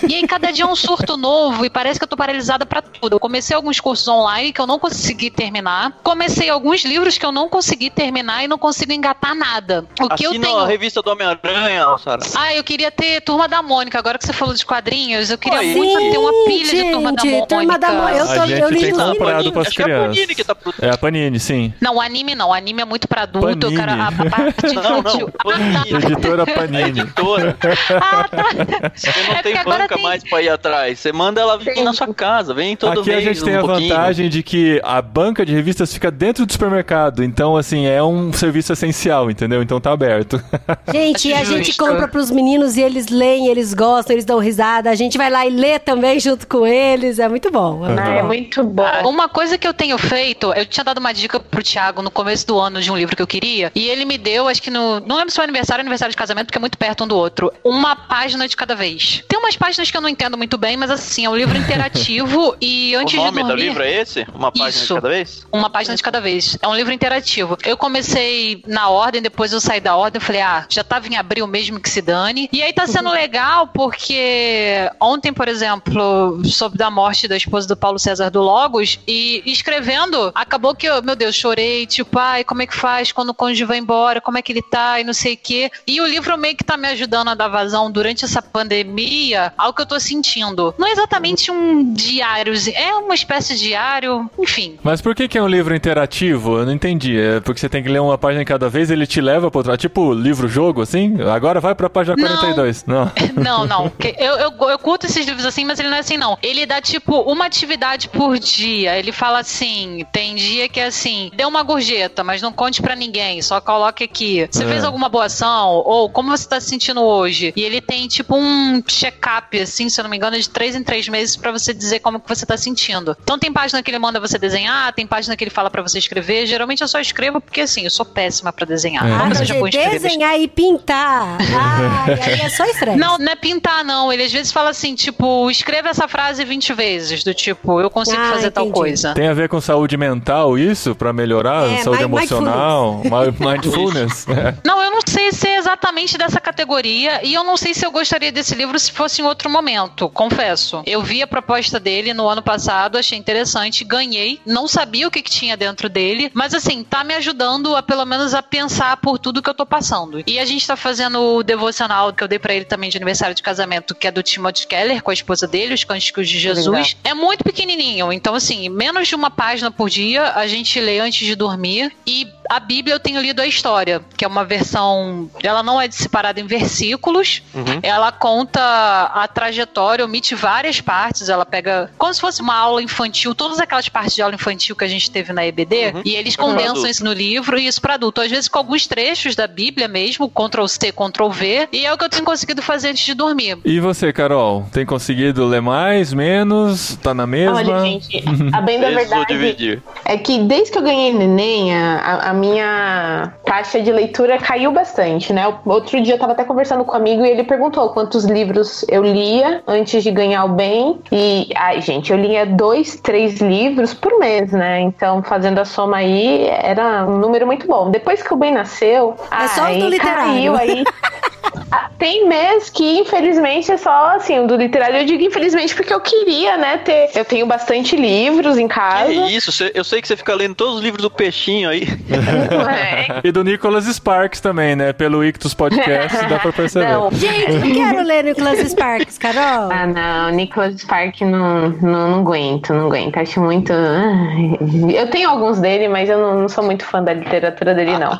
E 0.07 0.15
aí 0.15 0.27
cada 0.27 0.51
dia 0.51 0.63
é 0.65 0.67
um 0.67 0.75
surto 0.75 1.17
novo 1.17 1.65
e 1.65 1.69
parece 1.69 1.99
que 1.99 2.03
eu 2.03 2.07
tô 2.07 2.17
paralisada 2.17 2.65
pra 2.65 2.81
tudo. 2.81 3.15
Eu 3.15 3.19
comecei 3.19 3.55
alguns 3.55 3.79
cursos 3.79 4.07
online 4.07 4.51
que 4.53 4.61
eu 4.61 4.67
não 4.67 4.79
consegui 4.79 5.29
terminar. 5.29 5.88
Comecei 6.03 6.49
alguns 6.49 6.83
livros 6.83 7.17
que 7.17 7.25
eu 7.25 7.31
não 7.31 7.49
consegui 7.49 7.89
terminar 7.89 8.43
e 8.43 8.47
não 8.47 8.57
consigo 8.57 8.91
engatar 8.91 9.35
nada. 9.35 9.85
O 9.99 10.09
que 10.09 10.25
eu 10.25 10.31
Assina 10.31 10.45
tenho. 10.47 10.57
a 10.59 10.67
revista 10.67 11.01
do 11.01 11.11
Homem-Aranha, 11.11 11.85
Sara. 12.03 12.21
Ah, 12.35 12.53
eu 12.55 12.63
queria 12.63 12.91
ter 12.91 13.21
Turma 13.21 13.47
da 13.47 13.61
Mônica. 13.61 13.97
Agora 13.97 14.17
que 14.17 14.25
você 14.25 14.33
falou 14.33 14.53
de 14.53 14.65
quadrinhos, 14.65 15.29
eu 15.29 15.37
queria 15.37 15.59
Oi. 15.59 15.73
muito 15.75 16.11
ter 16.11 16.17
uma 16.17 16.31
pilha 16.45 16.83
de 16.83 16.91
Turma 16.91 17.11
da 17.13 17.21
Gente, 17.21 17.31
Mônica. 17.31 17.47
Turma 17.55 17.79
da 17.79 17.89
Mônica. 17.91 18.17
Eu 18.17 18.23
A 18.23 18.35
tô- 18.35 18.47
gente 18.47 18.61
eu 18.61 18.69
li 18.69 18.79
tem 18.81 18.91
comprado 18.91 19.51
pras 19.51 19.67
Acho 19.67 19.75
que 19.75 19.81
é 19.81 19.85
a 19.85 19.87
crianças. 19.87 20.15
Panini 20.17 20.35
que 20.35 20.43
tá 20.43 20.55
pro... 20.55 20.73
É 20.81 20.89
a 20.89 20.97
Panini, 20.97 21.39
sim. 21.39 21.73
Não, 21.81 21.99
anime 22.01 22.35
não. 22.35 22.53
Anime 22.53 22.81
é 22.81 22.85
muito 22.85 23.07
pra 23.07 23.23
adulto. 23.23 23.47
Eu 23.49 23.57
Panini. 23.57 23.77
quero 23.79 23.91
a, 23.91 24.07
a 24.07 24.29
parte 24.29 24.65
Não, 24.73 24.83
não, 24.83 24.99
infantil. 24.99 25.29
Panini. 25.43 25.79
Editora 26.09 26.45
Panini. 26.45 26.89
Editora. 27.01 27.57
Ah, 28.01 28.27
tá. 28.29 28.91
Você 28.95 29.07
não 29.27 29.35
É 29.35 29.41
tem 29.43 29.63
banca 29.63 29.87
tem- 29.95 30.03
mais 30.03 30.23
pra 30.23 30.41
ir 30.41 30.49
atrás. 30.49 30.99
Você 30.99 31.11
manda 31.11 31.41
ela 31.41 31.57
vir 31.57 31.81
na 31.83 31.93
sua 31.93 32.13
casa, 32.13 32.53
vem 32.53 32.75
todo 32.75 33.01
Aqui 33.01 33.11
a 33.11 33.15
mês 33.15 33.23
gente 33.25 33.43
tem 33.43 33.55
um 33.55 33.59
a 33.59 33.63
pouquinho. 33.63 33.89
vantagem 33.95 34.29
de 34.29 34.43
que 34.43 34.81
a 34.83 35.01
banca 35.01 35.45
de 35.45 35.53
revistas 35.79 35.93
fica 35.93 36.11
dentro 36.11 36.45
do 36.45 36.51
supermercado. 36.51 37.23
Então, 37.23 37.55
assim, 37.55 37.85
é 37.87 38.03
um 38.03 38.31
serviço 38.33 38.73
essencial, 38.73 39.29
entendeu? 39.31 39.61
Então 39.63 39.79
tá 39.79 39.91
aberto. 39.91 40.41
Gente, 40.91 41.29
e 41.29 41.33
a 41.33 41.43
gente 41.43 41.75
compra 41.77 42.07
pros 42.07 42.29
meninos 42.29 42.77
e 42.77 42.81
eles 42.81 43.07
leem, 43.07 43.47
eles 43.47 43.73
gostam, 43.73 44.13
eles 44.13 44.25
dão 44.25 44.39
risada. 44.39 44.89
A 44.89 44.95
gente 44.95 45.17
vai 45.17 45.29
lá 45.29 45.45
e 45.45 45.49
lê 45.49 45.79
também 45.79 46.19
junto 46.19 46.47
com 46.47 46.65
eles. 46.67 47.19
É 47.19 47.27
muito 47.29 47.49
bom. 47.51 47.85
É 47.85 47.89
muito 47.89 47.99
Ah, 48.01 48.09
é 48.09 48.21
bom. 48.21 48.27
muito 48.27 48.63
bom. 48.63 48.83
Uma 49.05 49.29
coisa 49.29 49.57
que 49.57 49.67
eu 49.67 49.73
tenho 49.73 49.97
feito, 49.97 50.51
eu 50.53 50.65
tinha 50.65 50.83
dado 50.83 50.97
uma 50.97 51.13
dica 51.13 51.39
pro 51.39 51.63
Thiago 51.63 52.01
no 52.01 52.11
começo 52.11 52.45
do 52.47 52.59
ano 52.59 52.81
de 52.81 52.91
um 52.91 52.97
livro 52.97 53.15
que 53.15 53.21
eu 53.21 53.27
queria, 53.27 53.71
e 53.73 53.87
ele 53.87 54.05
me 54.05 54.17
deu, 54.17 54.47
acho 54.47 54.61
que 54.61 54.69
no. 54.69 54.99
Não 55.01 55.15
lembro 55.15 55.29
se 55.31 55.35
foi 55.35 55.43
aniversário 55.45 55.81
ou 55.81 55.83
aniversário 55.83 56.11
de 56.11 56.17
casamento, 56.17 56.47
porque 56.47 56.57
é 56.57 56.61
muito 56.61 56.77
perto 56.77 57.03
um 57.03 57.07
do 57.07 57.15
outro. 57.15 57.51
Uma 57.63 57.95
página 57.95 58.47
de 58.47 58.55
cada 58.55 58.75
vez. 58.75 59.23
Tem 59.27 59.39
umas 59.39 59.55
páginas 59.55 59.89
que 59.89 59.95
eu 59.97 60.01
não 60.01 60.09
entendo 60.09 60.37
muito 60.37 60.57
bem, 60.57 60.75
mas 60.75 60.91
assim, 60.91 61.25
é 61.25 61.29
um 61.29 61.35
livro 61.35 61.57
interativo 61.57 62.55
e 62.61 62.93
O 62.95 62.99
antes 62.99 63.15
nome 63.15 63.37
de 63.37 63.41
do 63.43 63.47
dormir. 63.47 63.63
livro 63.63 63.83
é 63.83 64.01
esse? 64.01 64.25
Uma 64.33 64.51
página 64.51 64.69
Isso. 64.69 64.87
de 64.95 65.01
cada 65.01 65.09
vez? 65.09 65.47
Uma 65.51 65.68
página 65.69 65.95
de 65.95 66.03
cada 66.03 66.19
vez. 66.19 66.57
É 66.61 66.67
um 66.67 66.75
livro 66.75 66.93
interativo. 66.93 67.57
Eu 67.65 67.77
comecei 67.77 68.61
na 68.67 68.89
ordem, 68.89 69.21
depois 69.21 69.53
eu 69.53 69.61
saí 69.61 69.79
da 69.79 69.95
ordem. 69.95 70.19
Falei, 70.19 70.41
ah, 70.41 70.65
já 70.69 70.83
tava 70.83 71.07
em 71.07 71.15
abril 71.15 71.47
mesmo 71.47 71.79
que 71.79 71.89
se 71.89 72.01
dane. 72.01 72.49
E 72.51 72.61
aí 72.61 72.73
tá 72.73 72.85
sendo 72.85 73.09
legal 73.09 73.67
porque 73.67 74.89
ontem, 74.99 75.31
por 75.31 75.47
exemplo, 75.47 76.41
soube 76.45 76.77
da 76.77 76.91
morte 76.91 77.27
da 77.27 77.37
esposa 77.37 77.67
do 77.67 77.77
Paulo 77.77 77.97
César 77.97 78.29
do 78.29 78.41
Logos 78.41 78.99
e 79.07 79.41
escrevendo, 79.45 80.31
acabou 80.35 80.75
que 80.75 80.87
eu, 80.87 81.01
meu 81.01 81.15
Deus, 81.15 81.35
chorei. 81.35 81.85
Tipo, 81.85 82.19
ai, 82.19 82.43
como 82.43 82.61
é 82.61 82.67
que 82.67 82.75
faz 82.75 83.11
quando 83.11 83.29
o 83.29 83.33
cônjuge 83.33 83.63
vai 83.63 83.77
embora? 83.77 84.19
Como 84.19 84.37
é 84.37 84.41
que 84.41 84.51
ele 84.51 84.61
tá? 84.61 84.99
E 84.99 85.03
não 85.03 85.13
sei 85.13 85.35
o 85.35 85.37
quê. 85.41 85.71
E 85.87 86.01
o 86.01 86.05
livro 86.05 86.37
meio 86.37 86.55
que 86.55 86.63
tá 86.63 86.75
me 86.75 86.87
ajudando 86.89 87.29
a 87.29 87.35
dar 87.35 87.47
vazão 87.47 87.89
durante 87.89 88.25
essa 88.25 88.41
pandemia 88.41 89.53
ao 89.57 89.73
que 89.73 89.81
eu 89.81 89.85
tô 89.85 89.99
sentindo. 89.99 90.73
Não 90.77 90.87
é 90.87 90.91
exatamente 90.91 91.49
um 91.49 91.93
diário, 91.93 92.53
é 92.75 92.93
uma 92.95 93.15
espécie 93.15 93.55
de 93.55 93.69
diário, 93.69 94.29
enfim. 94.39 94.79
Mas 94.83 95.01
por 95.01 95.13
que, 95.13 95.27
que 95.27 95.37
é 95.37 95.41
um 95.41 95.47
livro 95.47 95.58
interativo? 95.75 96.57
Eu 96.59 96.65
não 96.65 96.73
entendi. 96.73 97.19
É 97.19 97.39
porque 97.39 97.59
você 97.59 97.69
tem 97.69 97.83
que 97.83 97.89
ler 97.89 97.99
uma 97.99 98.17
página 98.17 98.43
cada 98.45 98.69
vez 98.69 98.89
e 98.89 98.93
ele 98.93 99.05
te 99.07 99.19
leva 99.21 99.49
pra 99.51 99.59
outra. 99.59 99.77
Tipo 99.77 100.13
livro-jogo, 100.13 100.81
assim? 100.81 101.17
Agora 101.21 101.59
vai 101.59 101.75
pra 101.75 101.89
página 101.89 102.15
Não. 102.17 102.27
42. 102.27 102.85
Não. 102.87 103.11
Não, 103.35 103.65
não. 103.65 103.91
Eu, 104.19 104.35
eu, 104.37 104.69
eu 104.69 104.79
curto 104.79 105.05
esses 105.05 105.25
livros 105.25 105.45
assim, 105.45 105.63
mas 105.65 105.79
ele 105.79 105.89
não 105.89 105.97
é 105.97 105.99
assim, 105.99 106.17
não. 106.17 106.37
Ele 106.41 106.65
dá, 106.65 106.81
tipo, 106.81 107.21
uma 107.21 107.45
atividade 107.45 108.09
por 108.09 108.37
dia. 108.37 108.97
Ele 108.97 109.11
fala 109.11 109.39
assim: 109.39 110.05
tem 110.11 110.35
dia 110.35 110.67
que 110.67 110.79
é 110.79 110.85
assim, 110.87 111.31
dê 111.35 111.45
uma 111.45 111.63
gorjeta, 111.63 112.23
mas 112.23 112.41
não 112.41 112.51
conte 112.51 112.81
pra 112.81 112.95
ninguém, 112.95 113.41
só 113.41 113.61
coloque 113.61 114.03
aqui. 114.03 114.47
Você 114.49 114.63
É. 114.63 114.67
fez 114.67 114.83
alguma 114.83 115.07
boa 115.09 115.25
ação? 115.25 115.69
Ou 115.85 116.09
como 116.09 116.29
você 116.35 116.47
tá 116.47 116.59
se 116.59 116.67
sentindo 116.69 117.01
hoje? 117.01 117.53
E 117.55 117.61
ele 117.63 117.79
tem, 117.81 118.07
tipo, 118.07 118.35
um 118.35 118.81
check-up, 118.87 119.57
assim, 119.59 119.89
se 119.89 119.99
eu 119.99 120.03
não 120.03 120.09
me 120.09 120.17
engano, 120.17 120.37
de 120.39 120.49
três 120.49 120.75
em 120.75 120.83
três 120.83 121.07
meses 121.07 121.35
pra 121.35 121.51
você 121.51 121.73
dizer 121.73 121.99
como 121.99 122.19
que 122.19 122.27
você 122.27 122.45
tá 122.45 122.57
sentindo. 122.57 123.15
Então 123.23 123.37
tem 123.39 123.51
página 123.53 123.81
que 123.81 123.89
ele 123.89 123.99
manda 123.99 124.19
você 124.19 124.37
desenhar, 124.37 124.91
tem 124.93 125.07
página 125.07 125.35
que 125.35 125.43
ele 125.43 125.48
fala 125.49 125.59
fala 125.59 125.69
pra 125.69 125.81
você 125.81 125.97
escrever, 125.99 126.45
geralmente 126.45 126.81
eu 126.81 126.87
só 126.87 127.01
escrevo 127.01 127.41
porque 127.41 127.59
assim, 127.61 127.83
eu 127.83 127.89
sou 127.89 128.05
péssima 128.05 128.53
pra 128.53 128.65
desenhar. 128.65 129.05
É. 129.05 129.11
Ah, 129.11 129.29
escrever? 129.43 129.99
desenhar 129.99 130.39
e 130.39 130.47
pintar. 130.47 131.37
Ah, 131.61 132.05
e 132.07 132.21
aí 132.31 132.41
é 132.41 132.49
só 132.49 132.63
estresse. 132.65 132.97
Não, 132.97 133.17
não 133.17 133.31
é 133.31 133.35
pintar, 133.35 133.83
não. 133.83 134.11
Ele 134.13 134.23
às 134.23 134.31
vezes 134.31 134.51
fala 134.51 134.69
assim, 134.69 134.95
tipo, 134.95 135.49
escreva 135.51 135.89
essa 135.89 136.07
frase 136.07 136.45
20 136.45 136.73
vezes, 136.73 137.23
do 137.23 137.33
tipo, 137.33 137.81
eu 137.81 137.89
consigo 137.89 138.21
Ah, 138.21 138.29
fazer 138.31 138.51
tal 138.51 138.65
entendi. 138.65 138.79
coisa. 138.79 139.13
Tem 139.13 139.27
a 139.27 139.33
ver 139.33 139.49
com 139.49 139.59
saúde 139.59 139.97
mental 139.97 140.57
isso? 140.57 140.95
Pra 140.95 141.11
melhorar? 141.11 141.67
É, 141.69 141.77
saúde 141.83 141.99
mi- 141.99 142.05
emocional? 142.05 143.01
mi- 143.03 143.47
Mindfulness? 143.47 144.27
É. 144.29 144.55
Não, 144.65 144.81
eu 144.81 144.91
não 144.91 144.99
sei 145.05 145.31
se 145.31 145.47
é 145.47 145.57
exatamente 145.57 146.17
dessa 146.17 146.39
categoria 146.39 147.19
e 147.25 147.33
eu 147.33 147.43
não 147.43 147.57
sei 147.57 147.73
se 147.73 147.85
eu 147.85 147.91
gostaria 147.91 148.31
desse 148.31 148.55
livro 148.55 148.79
se 148.79 148.91
fosse 148.91 149.21
em 149.21 149.25
outro 149.25 149.49
momento, 149.49 150.09
confesso. 150.09 150.81
Eu 150.85 151.01
vi 151.03 151.21
a 151.21 151.27
proposta 151.27 151.79
dele 151.79 152.13
no 152.13 152.27
ano 152.27 152.41
passado, 152.41 152.97
achei 152.97 153.17
interessante, 153.17 153.83
ganhei, 153.83 154.39
não 154.45 154.67
sabia 154.67 155.07
o 155.07 155.11
que, 155.11 155.21
que 155.21 155.29
tinha 155.31 155.38
dentro 155.57 155.89
dele, 155.89 156.31
mas 156.33 156.53
assim, 156.53 156.83
tá 156.83 157.03
me 157.03 157.13
ajudando 157.15 157.75
a 157.75 157.81
pelo 157.81 158.05
menos 158.05 158.33
a 158.33 158.41
pensar 158.41 158.97
por 158.97 159.17
tudo 159.17 159.41
que 159.41 159.49
eu 159.49 159.53
tô 159.53 159.65
passando. 159.65 160.23
E 160.25 160.39
a 160.39 160.45
gente 160.45 160.65
tá 160.65 160.75
fazendo 160.75 161.19
o 161.19 161.43
devocional 161.43 162.13
que 162.13 162.23
eu 162.23 162.27
dei 162.27 162.39
pra 162.39 162.53
ele 162.53 162.65
também 162.65 162.89
de 162.89 162.97
aniversário 162.97 163.35
de 163.35 163.43
casamento, 163.43 163.95
que 163.95 164.07
é 164.07 164.11
do 164.11 164.21
Timothy 164.21 164.67
Keller 164.67 165.01
com 165.01 165.11
a 165.11 165.13
esposa 165.13 165.47
dele, 165.47 165.73
os 165.73 165.83
Cânticos 165.83 166.27
de 166.27 166.39
Jesus. 166.39 166.95
É 167.03 167.13
muito 167.13 167.43
pequenininho, 167.43 168.11
então 168.11 168.35
assim, 168.35 168.69
menos 168.69 169.07
de 169.07 169.15
uma 169.15 169.31
página 169.31 169.71
por 169.71 169.89
dia 169.89 170.33
a 170.33 170.47
gente 170.47 170.79
lê 170.79 170.99
antes 170.99 171.25
de 171.25 171.35
dormir 171.35 171.91
e 172.05 172.27
a 172.49 172.59
Bíblia 172.59 172.95
eu 172.95 172.99
tenho 172.99 173.21
lido 173.21 173.39
a 173.41 173.45
história, 173.47 174.01
que 174.17 174.25
é 174.25 174.27
uma 174.27 174.43
versão, 174.43 175.29
ela 175.43 175.61
não 175.63 175.79
é 175.79 175.89
separada 175.91 176.39
em 176.39 176.45
versículos, 176.47 177.41
Uhum. 177.53 177.79
ela 177.83 178.11
conta 178.11 178.59
a 178.61 179.27
trajetória, 179.27 180.03
omite 180.03 180.33
várias 180.35 180.81
partes, 180.81 181.29
ela 181.29 181.45
pega 181.45 181.91
como 181.97 182.13
se 182.13 182.19
fosse 182.21 182.41
uma 182.41 182.55
aula 182.55 182.81
infantil, 182.81 183.35
todas 183.35 183.59
aquelas 183.59 183.87
partes 183.89 184.15
de 184.15 184.21
aula 184.21 184.33
infantil 184.35 184.75
que 184.75 184.83
a 184.83 184.87
gente 184.87 185.11
teve 185.11 185.31
na 185.33 185.45
EBD, 185.45 185.91
Uhum. 185.95 186.01
e 186.05 186.15
eles 186.15 186.35
condensam 186.35 186.87
isso 186.87 187.03
no 187.03 187.13
livro 187.13 187.57
e 187.59 187.67
isso 187.67 187.79
para 187.81 187.93
adulto, 187.95 188.21
às 188.21 188.29
vezes 188.31 188.47
com 188.47 188.57
alguns 188.57 188.87
trechos 188.87 189.35
da 189.35 189.47
Bíblia 189.47 189.87
mesmo, 189.87 190.29
Ctrl 190.29 190.65
C, 190.67 190.91
Ctrl 190.91 191.29
V, 191.29 191.67
e 191.71 191.85
é 191.85 191.93
o 191.93 191.97
que 191.97 192.03
eu 192.05 192.09
tenho 192.09 192.23
conseguido 192.25 192.61
fazer 192.61 192.89
antes 192.89 193.05
de 193.05 193.13
dormir. 193.13 193.57
E 193.63 193.79
você, 193.79 194.11
Carol? 194.11 194.65
Tem 194.71 194.85
conseguido 194.85 195.45
ler 195.45 195.61
mais, 195.61 196.13
menos? 196.13 196.95
Tá 197.01 197.13
na 197.13 197.27
mesma? 197.27 197.57
Olha, 197.57 197.79
gente, 197.81 198.23
a 198.53 198.61
bem 198.61 198.79
da 198.79 198.89
verdade 198.91 199.81
é 200.05 200.17
que 200.17 200.39
desde 200.39 200.71
que 200.71 200.77
eu 200.77 200.81
ganhei 200.83 201.13
neném, 201.13 201.75
a, 201.75 202.29
a 202.29 202.33
minha 202.39 203.33
taxa 203.45 203.79
de 203.81 203.91
leitura 203.91 204.37
caiu 204.37 204.71
bastante, 204.71 205.31
né? 205.33 205.53
Outro 205.65 206.01
dia 206.01 206.15
eu 206.15 206.19
tava 206.19 206.31
até 206.33 206.43
conversando 206.43 206.83
com 206.83 206.93
um 206.93 206.95
amigo 206.95 207.25
e 207.25 207.29
ele 207.29 207.43
perguntou 207.43 207.89
quantos 207.89 208.25
livros 208.25 208.85
eu 208.89 209.03
lia 209.03 209.61
antes 209.67 210.03
de 210.03 210.11
ganhar 210.11 210.45
o 210.45 210.49
bem. 210.49 210.99
E, 211.11 211.49
ai, 211.55 211.81
gente, 211.81 212.11
eu 212.11 212.17
lia 212.17 212.45
dois, 212.45 212.99
três 212.99 213.39
livros 213.41 213.93
por 213.93 214.17
mês, 214.19 214.51
né? 214.51 214.79
Então, 214.81 215.21
fazendo 215.23 215.59
a 215.59 215.65
soma 215.65 215.97
aí, 215.97 216.47
era 216.47 217.05
um 217.05 217.17
número 217.17 217.45
muito 217.45 217.67
bom. 217.67 217.91
Depois 217.91 218.21
que 218.23 218.33
o 218.33 218.37
bem 218.37 218.53
nasceu, 218.53 219.15
É 219.31 219.47
só 219.49 219.65
do 219.73 219.87
literário. 219.89 220.23
caiu 220.23 220.55
aí. 220.55 220.83
Ah, 221.99 222.05
Tem 222.09 222.27
mês 222.27 222.69
que, 222.69 222.99
infelizmente, 222.99 223.71
é 223.71 223.77
só 223.77 224.15
assim, 224.15 224.39
o 224.39 224.47
do 224.47 224.55
literário 224.55 224.97
eu 224.97 225.05
digo 225.05 225.21
infelizmente 225.23 225.75
porque 225.75 225.93
eu 225.93 225.99
queria, 225.99 226.57
né, 226.57 226.77
ter. 226.77 227.09
Eu 227.13 227.25
tenho 227.25 227.45
bastante 227.45 227.95
livros 227.95 228.57
em 228.57 228.67
casa. 228.67 229.11
Que 229.11 229.35
isso, 229.35 229.69
eu 229.73 229.83
sei 229.83 230.01
que 230.01 230.07
você 230.07 230.15
fica 230.15 230.33
lendo 230.33 230.55
todos 230.55 230.75
os 230.75 230.81
livros 230.81 231.01
do 231.03 231.11
peixinho 231.11 231.69
aí. 231.69 231.83
É. 232.09 233.19
E 233.29 233.31
do 233.31 233.43
Nicholas 233.43 233.85
Sparks 233.85 234.39
também, 234.39 234.75
né? 234.75 234.93
Pelo 234.93 235.23
Ictus 235.23 235.53
Podcast, 235.53 236.25
dá 236.27 236.39
pra 236.39 236.53
perceber. 236.53 236.87
Não. 236.87 237.11
Gente, 237.11 237.51
não 237.51 237.71
quero 237.73 238.03
ler 238.03 238.23
Nicholas 238.23 238.59
Sparks, 238.59 239.17
Carol. 239.17 239.69
Ah, 239.71 239.85
não, 239.85 240.29
Nicholas 240.31 240.79
Spark 240.79 241.21
não, 241.21 241.69
não, 241.69 242.11
não 242.11 242.19
aguento, 242.21 242.73
não 242.73 242.87
aguento. 242.87 243.17
Acho 243.17 243.41
muito. 243.41 243.73
Ai, 243.73 244.57
Eu 244.95 245.09
tenho 245.09 245.29
alguns 245.29 245.59
dele, 245.59 245.87
mas 245.89 246.09
eu 246.09 246.17
não, 246.17 246.41
não 246.41 246.49
sou 246.49 246.63
muito 246.63 246.85
fã 246.85 247.03
da 247.03 247.13
literatura 247.13 247.73
dele, 247.75 247.97
não. 247.97 248.19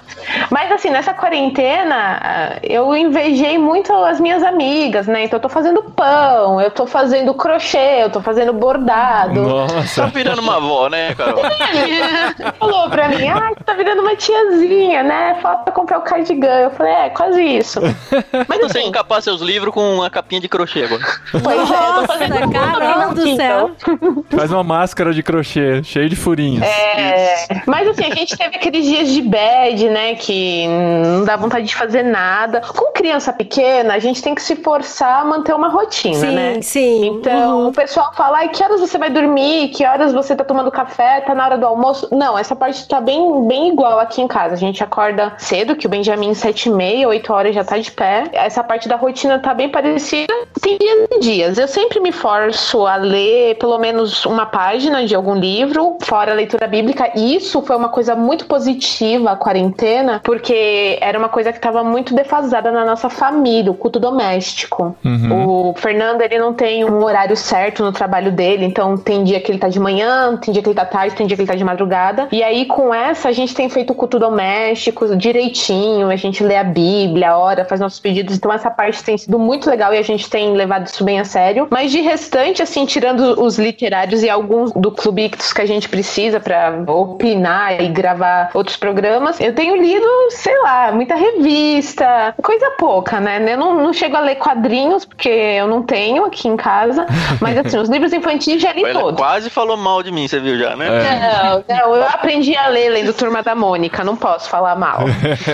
Mas 0.51 0.71
assim, 0.71 0.89
nessa 0.89 1.13
quarentena, 1.13 2.19
ah, 2.21 2.59
eu 2.62 2.95
invejei 2.95 3.57
muito 3.57 3.68
as 4.05 4.19
minhas 4.19 4.43
amigas, 4.43 5.07
né? 5.07 5.25
Então 5.25 5.38
eu 5.38 5.41
tô 5.41 5.49
fazendo 5.49 5.83
pão, 5.83 6.61
eu 6.61 6.71
tô 6.71 6.85
fazendo 6.85 7.33
crochê, 7.33 8.03
eu 8.03 8.09
tô 8.09 8.21
fazendo 8.21 8.53
bordado. 8.53 9.43
Tá 9.43 9.73
Nossa. 9.73 10.07
virando 10.07 10.41
uma 10.41 10.57
avó, 10.57 10.89
né, 10.89 11.13
Carol? 11.15 11.41
falou 12.59 12.89
pra 12.89 13.09
mim, 13.09 13.27
ah, 13.27 13.49
você 13.49 13.63
tá 13.63 13.73
virando 13.73 14.01
uma 14.01 14.15
tiazinha, 14.15 15.03
né? 15.03 15.38
Falta 15.41 15.71
comprar 15.71 15.99
o 15.99 16.01
cardigan. 16.01 16.59
Eu 16.59 16.71
falei, 16.71 16.93
é, 16.93 17.09
quase 17.09 17.41
isso. 17.41 17.79
Mas 18.47 18.59
Você 18.59 18.79
assim, 18.79 18.88
encapar 18.88 19.21
seus 19.21 19.41
livros 19.41 19.73
com 19.73 19.95
uma 19.95 20.09
capinha 20.09 20.41
de 20.41 20.47
crochê 20.47 20.83
agora. 20.83 21.01
pois 21.43 21.71
é, 21.71 21.73
eu 21.73 21.93
tô 21.93 22.01
Nossa, 22.01 22.51
Carol 22.51 23.13
do 23.13 23.35
céu. 23.35 23.71
Faz 24.29 24.51
uma 24.51 24.63
máscara 24.63 25.13
de 25.13 25.23
crochê, 25.23 25.83
cheio 25.83 26.09
de 26.09 26.15
furinhos. 26.15 26.63
É, 26.63 27.61
mas 27.65 27.88
assim, 27.88 28.05
a 28.05 28.15
gente 28.15 28.38
teve 28.38 28.55
aqueles 28.55 28.85
dias 28.85 29.09
de 29.09 29.21
bad, 29.21 29.89
né? 29.89 30.15
Que 30.15 30.67
não 30.67 31.25
dá 31.25 31.35
vontade 31.35 31.65
de 31.65 31.75
fazer 31.75 32.03
nada. 32.03 32.61
Com 32.61 32.91
criança 32.93 33.31
pequena, 33.31 33.58
a 33.63 33.99
gente 33.99 34.21
tem 34.21 34.35
que 34.35 34.41
se 34.41 34.55
forçar 34.55 35.21
a 35.21 35.25
manter 35.25 35.53
uma 35.53 35.69
rotina, 35.69 36.15
Sim, 36.15 36.35
né? 36.35 36.61
sim. 36.61 37.05
Então, 37.07 37.69
o 37.69 37.73
pessoal 37.73 38.11
fala, 38.15 38.47
que 38.47 38.63
horas 38.63 38.79
você 38.79 38.97
vai 38.97 39.09
dormir? 39.09 39.69
Que 39.69 39.85
horas 39.85 40.13
você 40.13 40.35
tá 40.35 40.43
tomando 40.43 40.71
café? 40.71 41.21
Tá 41.21 41.35
na 41.35 41.45
hora 41.45 41.57
do 41.57 41.65
almoço? 41.65 42.07
Não, 42.11 42.37
essa 42.37 42.55
parte 42.55 42.87
tá 42.87 43.01
bem, 43.01 43.47
bem 43.47 43.69
igual 43.69 43.99
aqui 43.99 44.21
em 44.21 44.27
casa. 44.27 44.53
A 44.53 44.57
gente 44.57 44.83
acorda 44.83 45.33
cedo, 45.37 45.75
que 45.75 45.85
o 45.85 45.89
Benjamin, 45.89 46.33
sete 46.33 46.69
e 46.69 46.71
meia, 46.71 47.07
oito 47.07 47.31
horas 47.33 47.53
já 47.53 47.63
tá 47.63 47.77
de 47.77 47.91
pé. 47.91 48.25
Essa 48.33 48.63
parte 48.63 48.87
da 48.87 48.95
rotina 48.95 49.39
tá 49.39 49.53
bem 49.53 49.69
parecida. 49.69 50.33
Tem 50.61 50.77
dias 50.77 51.07
e 51.11 51.19
dias. 51.19 51.57
Eu 51.57 51.67
sempre 51.67 51.99
me 51.99 52.11
forço 52.11 52.85
a 52.85 52.95
ler 52.95 53.55
pelo 53.55 53.77
menos 53.77 54.25
uma 54.25 54.45
página 54.45 55.05
de 55.05 55.15
algum 55.15 55.35
livro, 55.35 55.97
fora 56.01 56.31
a 56.31 56.35
leitura 56.35 56.67
bíblica. 56.67 57.11
E 57.15 57.35
isso 57.35 57.61
foi 57.61 57.75
uma 57.75 57.89
coisa 57.89 58.15
muito 58.15 58.45
positiva, 58.45 59.31
a 59.31 59.35
quarentena, 59.35 60.21
porque 60.23 60.97
era 61.01 61.17
uma 61.17 61.29
coisa 61.29 61.51
que 61.51 61.59
tava 61.59 61.83
muito 61.83 62.13
defasada 62.13 62.71
na 62.71 62.85
nossa 62.85 63.09
família, 63.09 63.48
o 63.67 63.73
culto 63.73 63.99
doméstico. 63.99 64.95
O 65.31 65.73
Fernando, 65.77 66.21
ele 66.21 66.37
não 66.37 66.53
tem 66.53 66.85
um 66.85 67.03
horário 67.03 67.35
certo 67.35 67.83
no 67.83 67.91
trabalho 67.91 68.31
dele, 68.31 68.65
então 68.65 68.97
tem 68.97 69.23
dia 69.23 69.39
que 69.39 69.51
ele 69.51 69.59
tá 69.59 69.67
de 69.67 69.79
manhã, 69.79 70.37
tem 70.37 70.53
dia 70.53 70.61
que 70.61 70.69
ele 70.69 70.75
tá 70.75 70.85
tarde, 70.85 71.15
tem 71.15 71.27
dia 71.27 71.35
que 71.35 71.41
ele 71.41 71.49
tá 71.49 71.55
de 71.55 71.63
madrugada. 71.63 72.27
E 72.31 72.43
aí, 72.43 72.65
com 72.65 72.93
essa, 72.93 73.29
a 73.29 73.31
gente 73.31 73.53
tem 73.53 73.69
feito 73.69 73.91
o 73.91 73.95
culto 73.95 74.19
doméstico 74.19 75.15
direitinho, 75.15 76.09
a 76.09 76.15
gente 76.15 76.43
lê 76.43 76.55
a 76.55 76.63
Bíblia, 76.63 77.37
ora, 77.37 77.65
faz 77.65 77.79
nossos 77.79 77.99
pedidos, 77.99 78.35
então 78.35 78.51
essa 78.51 78.69
parte 78.69 79.03
tem 79.03 79.17
sido 79.17 79.37
muito 79.39 79.69
legal 79.69 79.93
e 79.93 79.97
a 79.97 80.01
gente 80.01 80.29
tem 80.29 80.53
levado 80.53 80.85
isso 80.85 81.03
bem 81.03 81.19
a 81.19 81.25
sério. 81.25 81.67
Mas 81.69 81.91
de 81.91 82.01
restante, 82.01 82.61
assim, 82.61 82.85
tirando 82.85 83.41
os 83.41 83.57
literários 83.57 84.23
e 84.23 84.29
alguns 84.29 84.71
do 84.73 84.91
Clube 84.91 85.25
Ictus 85.25 85.53
que 85.53 85.61
a 85.61 85.65
gente 85.65 85.89
precisa 85.89 86.39
pra 86.39 86.83
opinar 86.87 87.81
e 87.81 87.87
gravar 87.87 88.51
outros 88.53 88.77
programas, 88.77 89.39
eu 89.39 89.53
tenho 89.53 89.75
lido, 89.75 90.07
sei 90.31 90.57
lá, 90.61 90.91
muita 90.91 91.15
revista, 91.15 92.33
coisa 92.41 92.71
pouca, 92.71 93.19
né? 93.19 93.38
Eu 93.48 93.58
não, 93.58 93.75
não 93.81 93.93
chego 93.93 94.15
a 94.15 94.19
ler 94.19 94.36
quadrinhos, 94.36 95.05
porque 95.05 95.29
eu 95.29 95.67
não 95.67 95.84
tenho 95.84 96.25
aqui 96.25 96.48
em 96.48 96.58
casa, 96.58 97.05
mas 97.39 97.58
assim, 97.58 97.77
os 97.77 97.89
livros 97.89 98.12
infantis 98.13 98.62
já 98.62 98.74
li 98.74 98.84
Ela 98.84 99.00
todos. 99.00 99.19
quase 99.19 99.50
falou 99.50 99.77
mal 99.77 100.03
de 100.03 100.12
mim, 100.12 100.27
você 100.27 100.39
viu 100.39 100.58
já, 100.58 100.75
né? 100.75 100.88
É. 100.88 101.43
Não, 101.43 101.63
não, 101.67 101.96
eu 101.96 102.03
aprendi 102.03 102.55
a 102.55 102.67
ler 102.67 102.89
lendo 102.89 103.13
Turma 103.13 103.41
da 103.43 103.55
Mônica, 103.55 104.03
não 104.03 104.15
posso 104.15 104.50
falar 104.50 104.75
mal. 104.75 105.00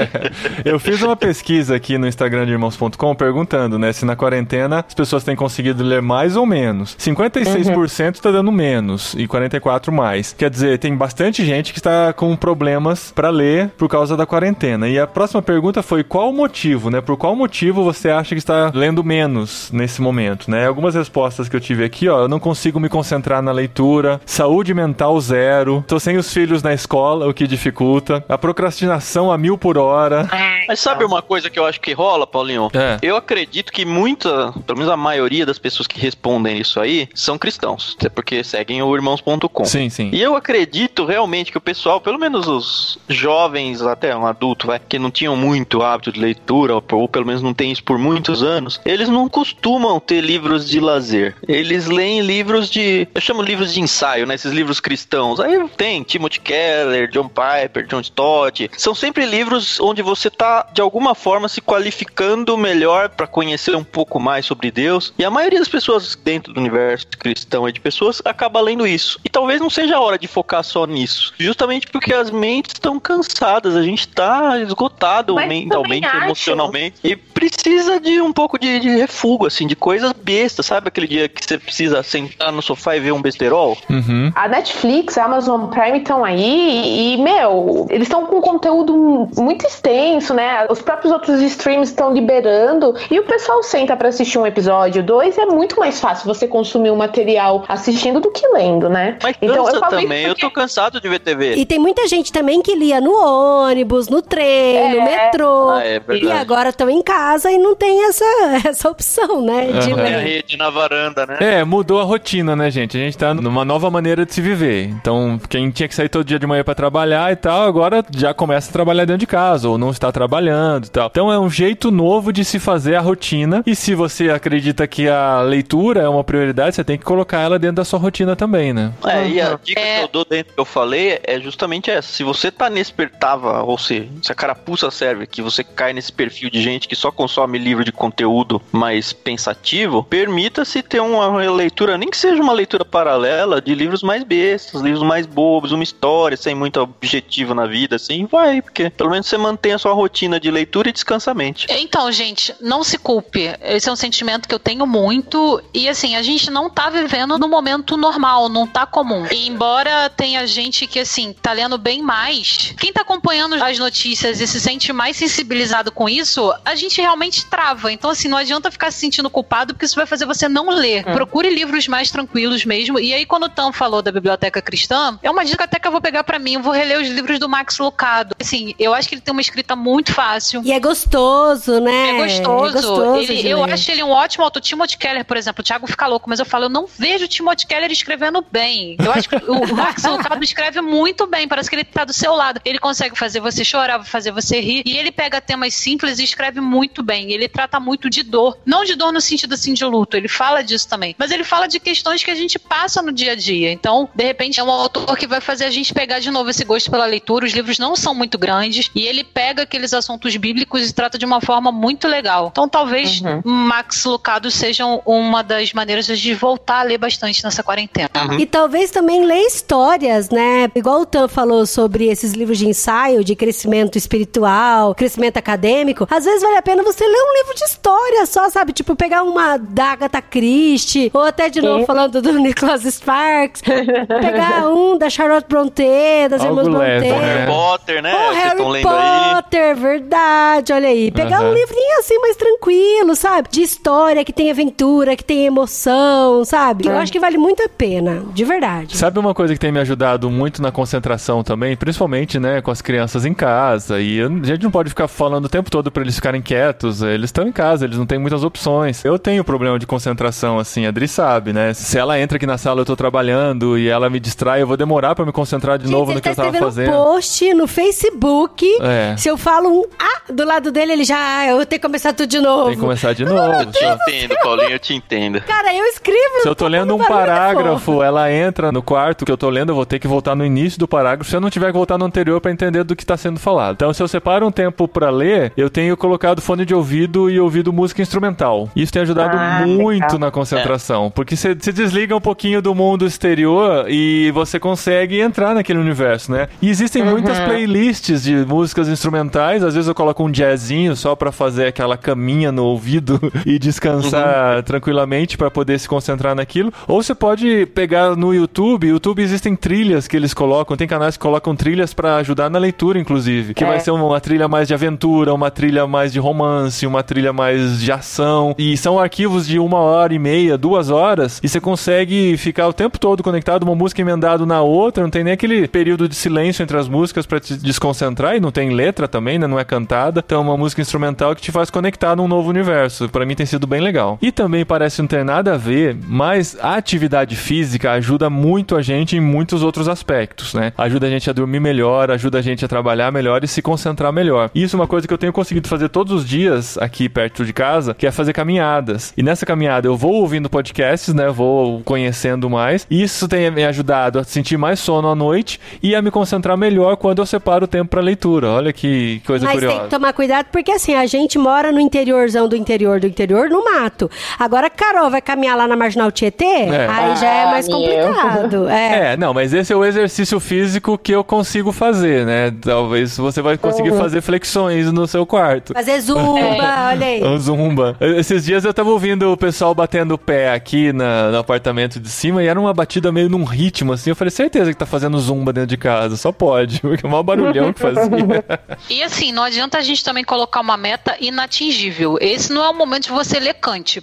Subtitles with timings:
[0.63, 4.93] Eu fiz uma pesquisa aqui no Instagram de irmãos.com perguntando, né, se na quarentena as
[4.93, 6.95] pessoas têm conseguido ler mais ou menos.
[6.97, 10.33] 56% tá dando menos e 44 mais.
[10.33, 14.87] Quer dizer, tem bastante gente que está com problemas para ler por causa da quarentena.
[14.87, 17.01] E a próxima pergunta foi qual o motivo, né?
[17.01, 20.67] Por qual motivo você acha que está lendo menos nesse momento, né?
[20.67, 24.73] Algumas respostas que eu tive aqui, ó, eu não consigo me concentrar na leitura, saúde
[24.73, 29.57] mental zero, tô sem os filhos na escola, o que dificulta, a procrastinação a mil
[29.57, 30.29] por hora.
[30.67, 32.69] Mas sabe uma coisa que eu acho que rola, Paulinho?
[32.73, 32.97] É.
[33.01, 37.37] Eu acredito que muita, pelo menos a maioria das pessoas que respondem isso aí, são
[37.37, 37.95] cristãos.
[37.99, 39.65] Até porque seguem o irmãos.com.
[39.65, 40.09] Sim, sim.
[40.11, 44.79] E eu acredito realmente que o pessoal, pelo menos os jovens, até um adulto, vai,
[44.79, 47.97] que não tinham muito hábito de leitura, ou, ou pelo menos não tem isso por
[47.97, 51.35] muitos anos, eles não costumam ter livros de lazer.
[51.47, 53.07] Eles leem livros de.
[53.13, 54.35] Eu chamo livros de ensaio, né?
[54.35, 55.39] Esses livros cristãos.
[55.39, 58.69] Aí tem Timothy Keller, John Piper, John Stott.
[58.77, 63.83] São sempre livros onde você tá, de alguma forma, se qualificando melhor para conhecer um
[63.83, 65.13] pouco mais sobre Deus.
[65.17, 69.19] E a maioria das pessoas dentro do universo cristão e de pessoas acaba lendo isso.
[69.23, 71.33] E talvez não seja a hora de focar só nisso.
[71.37, 76.95] Justamente porque as mentes estão cansadas, a gente tá esgotado Mas mentalmente, emocionalmente.
[77.03, 77.15] E
[77.49, 80.87] precisa de um pouco de, de refúgio, assim, de coisas bestas, sabe?
[80.87, 83.77] Aquele dia que você precisa sentar no sofá e ver um besterol.
[83.89, 84.31] Uhum.
[84.35, 90.33] A Netflix, a Amazon Prime estão aí e, meu, eles estão com conteúdo muito extenso,
[90.33, 90.65] né?
[90.69, 95.37] Os próprios outros streams estão liberando e o pessoal senta para assistir um episódio, dois,
[95.37, 99.17] é muito mais fácil você consumir um material assistindo do que lendo, né?
[99.21, 101.55] Mas então, eu também, eu tô cansado de ver TV.
[101.55, 104.95] E tem muita gente também que lia no ônibus, no trem, é.
[104.95, 105.69] no metrô.
[105.69, 108.25] Ah, é e agora estão em casa e não tem essa,
[108.65, 109.71] essa opção, né?
[109.79, 109.95] De uhum.
[109.95, 110.15] ler.
[110.15, 111.37] a rede na varanda, né?
[111.39, 112.97] É, mudou a rotina, né, gente?
[112.97, 114.85] A gente tá numa nova maneira de se viver.
[114.89, 118.33] Então, quem tinha que sair todo dia de manhã para trabalhar e tal, agora já
[118.33, 121.07] começa a trabalhar dentro de casa, ou não está trabalhando e tal.
[121.07, 123.63] Então é um jeito novo de se fazer a rotina.
[123.65, 127.59] E se você acredita que a leitura é uma prioridade, você tem que colocar ela
[127.59, 128.93] dentro da sua rotina também, né?
[129.05, 129.27] É, uhum.
[129.27, 129.97] e a dica é...
[129.99, 132.11] que eu dou dentro que eu falei é justamente essa.
[132.11, 136.11] Se você tá nesse tava, ou seja, se a carapuça serve, que você cai nesse
[136.11, 141.97] perfil de gente que só consome livro de conteúdo mais pensativo, permita-se ter uma leitura,
[141.97, 146.37] nem que seja uma leitura paralela, de livros mais bestas, livros mais bobos, uma história
[146.37, 150.39] sem muito objetivo na vida, assim, vai, porque pelo menos você mantém a sua rotina
[150.39, 151.65] de leitura e descansa a mente.
[151.67, 153.49] Então, gente, não se culpe.
[153.59, 157.39] Esse é um sentimento que eu tenho muito e assim, a gente não tá vivendo
[157.39, 159.25] no momento normal, não tá comum.
[159.31, 164.39] E embora tenha gente que assim, tá lendo bem mais, quem tá acompanhando as notícias
[164.39, 167.14] e se sente mais sensibilizado com isso, a gente realmente
[167.49, 167.91] trava.
[167.91, 171.07] Então, assim, não adianta ficar se sentindo culpado, porque isso vai fazer você não ler.
[171.07, 171.13] Hum.
[171.13, 172.99] Procure livros mais tranquilos mesmo.
[172.99, 175.91] E aí, quando o Tam falou da biblioteca cristã, é uma dica até que eu
[175.91, 176.53] vou pegar para mim.
[176.53, 178.35] Eu vou reler os livros do Max Lucado.
[178.39, 180.61] Assim, eu acho que ele tem uma escrita muito fácil.
[180.63, 182.09] E é gostoso, né?
[182.09, 182.77] É gostoso.
[182.77, 184.61] É gostoso ele, eu acho ele um ótimo autor.
[184.61, 187.27] Timothy Keller, por exemplo, o Thiago fica louco, mas eu falo, eu não vejo o
[187.27, 188.97] Timothy Keller escrevendo bem.
[188.99, 191.47] Eu acho que o Max Lucado escreve muito bem.
[191.47, 192.61] Parece que ele tá do seu lado.
[192.65, 194.83] Ele consegue fazer você chorar, fazer você rir.
[194.85, 197.31] E ele pega temas simples e escreve muito bem.
[197.31, 198.57] Ele trata muito de dor.
[198.65, 201.15] Não de dor no sentido assim de luto, ele fala disso também.
[201.17, 203.71] Mas ele fala de questões que a gente passa no dia a dia.
[203.71, 206.65] Então, de repente, é um autor que vai fazer a gente pegar de novo esse
[206.65, 207.45] gosto pela leitura.
[207.45, 211.25] Os livros não são muito grandes e ele pega aqueles assuntos bíblicos e trata de
[211.25, 212.49] uma forma muito legal.
[212.51, 213.41] Então, talvez uhum.
[213.43, 218.09] Max Lucado seja uma das maneiras de voltar a ler bastante nessa quarentena.
[218.29, 218.39] Uhum.
[218.39, 220.69] E talvez também ler histórias, né?
[220.75, 226.07] Igual o Tan falou sobre esses livros de ensaio, de crescimento espiritual, crescimento acadêmico.
[226.09, 228.73] Às vezes vale a pena você ler um livro de história só, sabe?
[228.73, 234.67] Tipo, pegar uma da Agatha Christie, ou até de novo falando do Nicholas Sparks, pegar
[234.71, 237.09] um da Charlotte Brontë, das Algo irmãs Brontë.
[237.09, 237.25] Né?
[237.25, 238.13] Harry Potter, né?
[238.15, 239.73] Oh, Harry Potter, aí.
[239.73, 241.11] verdade, olha aí.
[241.11, 241.49] Pegar uhum.
[241.49, 243.49] um livrinho assim mais tranquilo, sabe?
[243.49, 246.87] De história, que tem aventura, que tem emoção, sabe?
[246.87, 248.97] Eu acho que vale muito a pena, de verdade.
[248.97, 252.81] Sabe uma coisa que tem me ajudado muito na concentração também, principalmente, né, com as
[252.81, 256.15] crianças em casa, e a gente não pode ficar falando o tempo todo para eles
[256.15, 259.03] ficarem quietos, eles estão em casa, eles não têm muitas opções.
[259.03, 261.73] Eu tenho problema de concentração, assim, a Adri sabe, né?
[261.73, 264.77] Se ela entra aqui na sala, eu tô trabalhando e ela me distrai, eu vou
[264.77, 266.89] demorar para me concentrar de gente, novo no que tá eu tava fazendo.
[266.89, 269.15] um post no Facebook, é.
[269.17, 272.13] se eu falo um ah do lado dele, ele já, ah, eu tenho que começar
[272.13, 272.65] tudo de novo.
[272.65, 273.53] Tem que começar de novo.
[273.53, 275.41] Eu te entendo, Paulinho, eu te entendo.
[275.41, 276.41] Cara, eu escrevo.
[276.41, 279.75] Se eu tô lendo um parágrafo, ela entra no quarto que eu tô lendo, eu
[279.75, 282.05] vou ter que voltar no início do parágrafo, se eu não tiver que voltar no
[282.05, 283.75] anterior para entender do que tá sendo falado.
[283.75, 287.39] Então, se eu separo um tempo para ler, eu tenho colocado fone de ouvido e
[287.39, 288.69] ouvido música instrumental.
[288.75, 290.19] Isso tem ajudado ah, muito legal.
[290.19, 291.09] na concentração, é.
[291.09, 296.47] porque você desliga um pouquinho do mundo exterior e você consegue entrar naquele universo, né?
[296.61, 297.11] E existem uhum.
[297.11, 301.97] muitas playlists de músicas instrumentais, às vezes eu coloco um jazzinho só para fazer aquela
[301.97, 304.63] caminha no ouvido e descansar uhum.
[304.63, 306.71] tranquilamente para poder se concentrar naquilo.
[306.87, 311.21] Ou você pode pegar no YouTube, YouTube existem trilhas que eles colocam, tem canais que
[311.21, 313.67] colocam trilhas para ajudar na leitura, inclusive, que é.
[313.67, 316.54] vai ser uma trilha mais de aventura, uma trilha mais de romance,
[316.85, 318.55] uma trilha mais de ação.
[318.57, 322.73] E são arquivos de uma hora e meia, duas horas, e você consegue ficar o
[322.73, 326.63] tempo todo conectado, uma música emendada na outra, não tem nem aquele período de silêncio
[326.63, 329.47] entre as músicas para te desconcentrar, e não tem letra também, né?
[329.47, 330.23] Não é cantada.
[330.25, 333.09] Então é uma música instrumental que te faz conectar num novo universo.
[333.09, 334.17] Para mim tem sido bem legal.
[334.21, 338.81] E também parece não ter nada a ver, mas a atividade física ajuda muito a
[338.81, 340.73] gente em muitos outros aspectos, né?
[340.77, 344.11] Ajuda a gente a dormir melhor, ajuda a gente a trabalhar melhor e se concentrar
[344.11, 344.49] melhor.
[344.53, 347.43] Isso é uma coisa que eu tenho conseguido fazer todos os dias dias aqui perto
[347.43, 349.13] de casa, que é fazer caminhadas.
[349.17, 351.27] E nessa caminhada eu vou ouvindo podcasts, né?
[351.29, 352.85] Vou conhecendo mais.
[352.89, 356.97] Isso tem me ajudado a sentir mais sono à noite e a me concentrar melhor
[356.97, 358.49] quando eu separo o tempo para leitura.
[358.49, 359.75] Olha que coisa Mas curiosa.
[359.75, 363.49] tem que tomar cuidado porque assim, a gente mora no interiorzão do interior do interior,
[363.49, 364.09] no mato.
[364.37, 367.77] Agora Carol vai caminhar lá na Marginal Tietê, aí já é Ah, mais meu.
[367.77, 368.69] complicado.
[368.69, 368.85] É.
[369.05, 372.51] É, não, mas esse é o exercício físico que eu consigo fazer, né?
[372.61, 373.97] Talvez você vai conseguir Uhum.
[373.99, 375.73] fazer flexões no seu quarto.
[375.73, 375.99] Fazer
[376.41, 376.87] zumba, É.
[376.93, 377.23] olha aí.
[377.23, 377.97] Um zumba.
[377.99, 382.09] Esses dias eu tava ouvindo o pessoal batendo o pé aqui na- no apartamento de
[382.09, 384.09] cima e era uma batida meio num ritmo assim.
[384.09, 386.15] Eu falei, certeza que tá fazendo zumba dentro de casa.
[386.17, 388.05] Só pode, porque é o maior barulhão que fazia.
[388.89, 392.17] E assim, não adianta a gente também colocar uma meta inatingível.
[392.21, 394.01] Esse não é o momento de você ler Kant.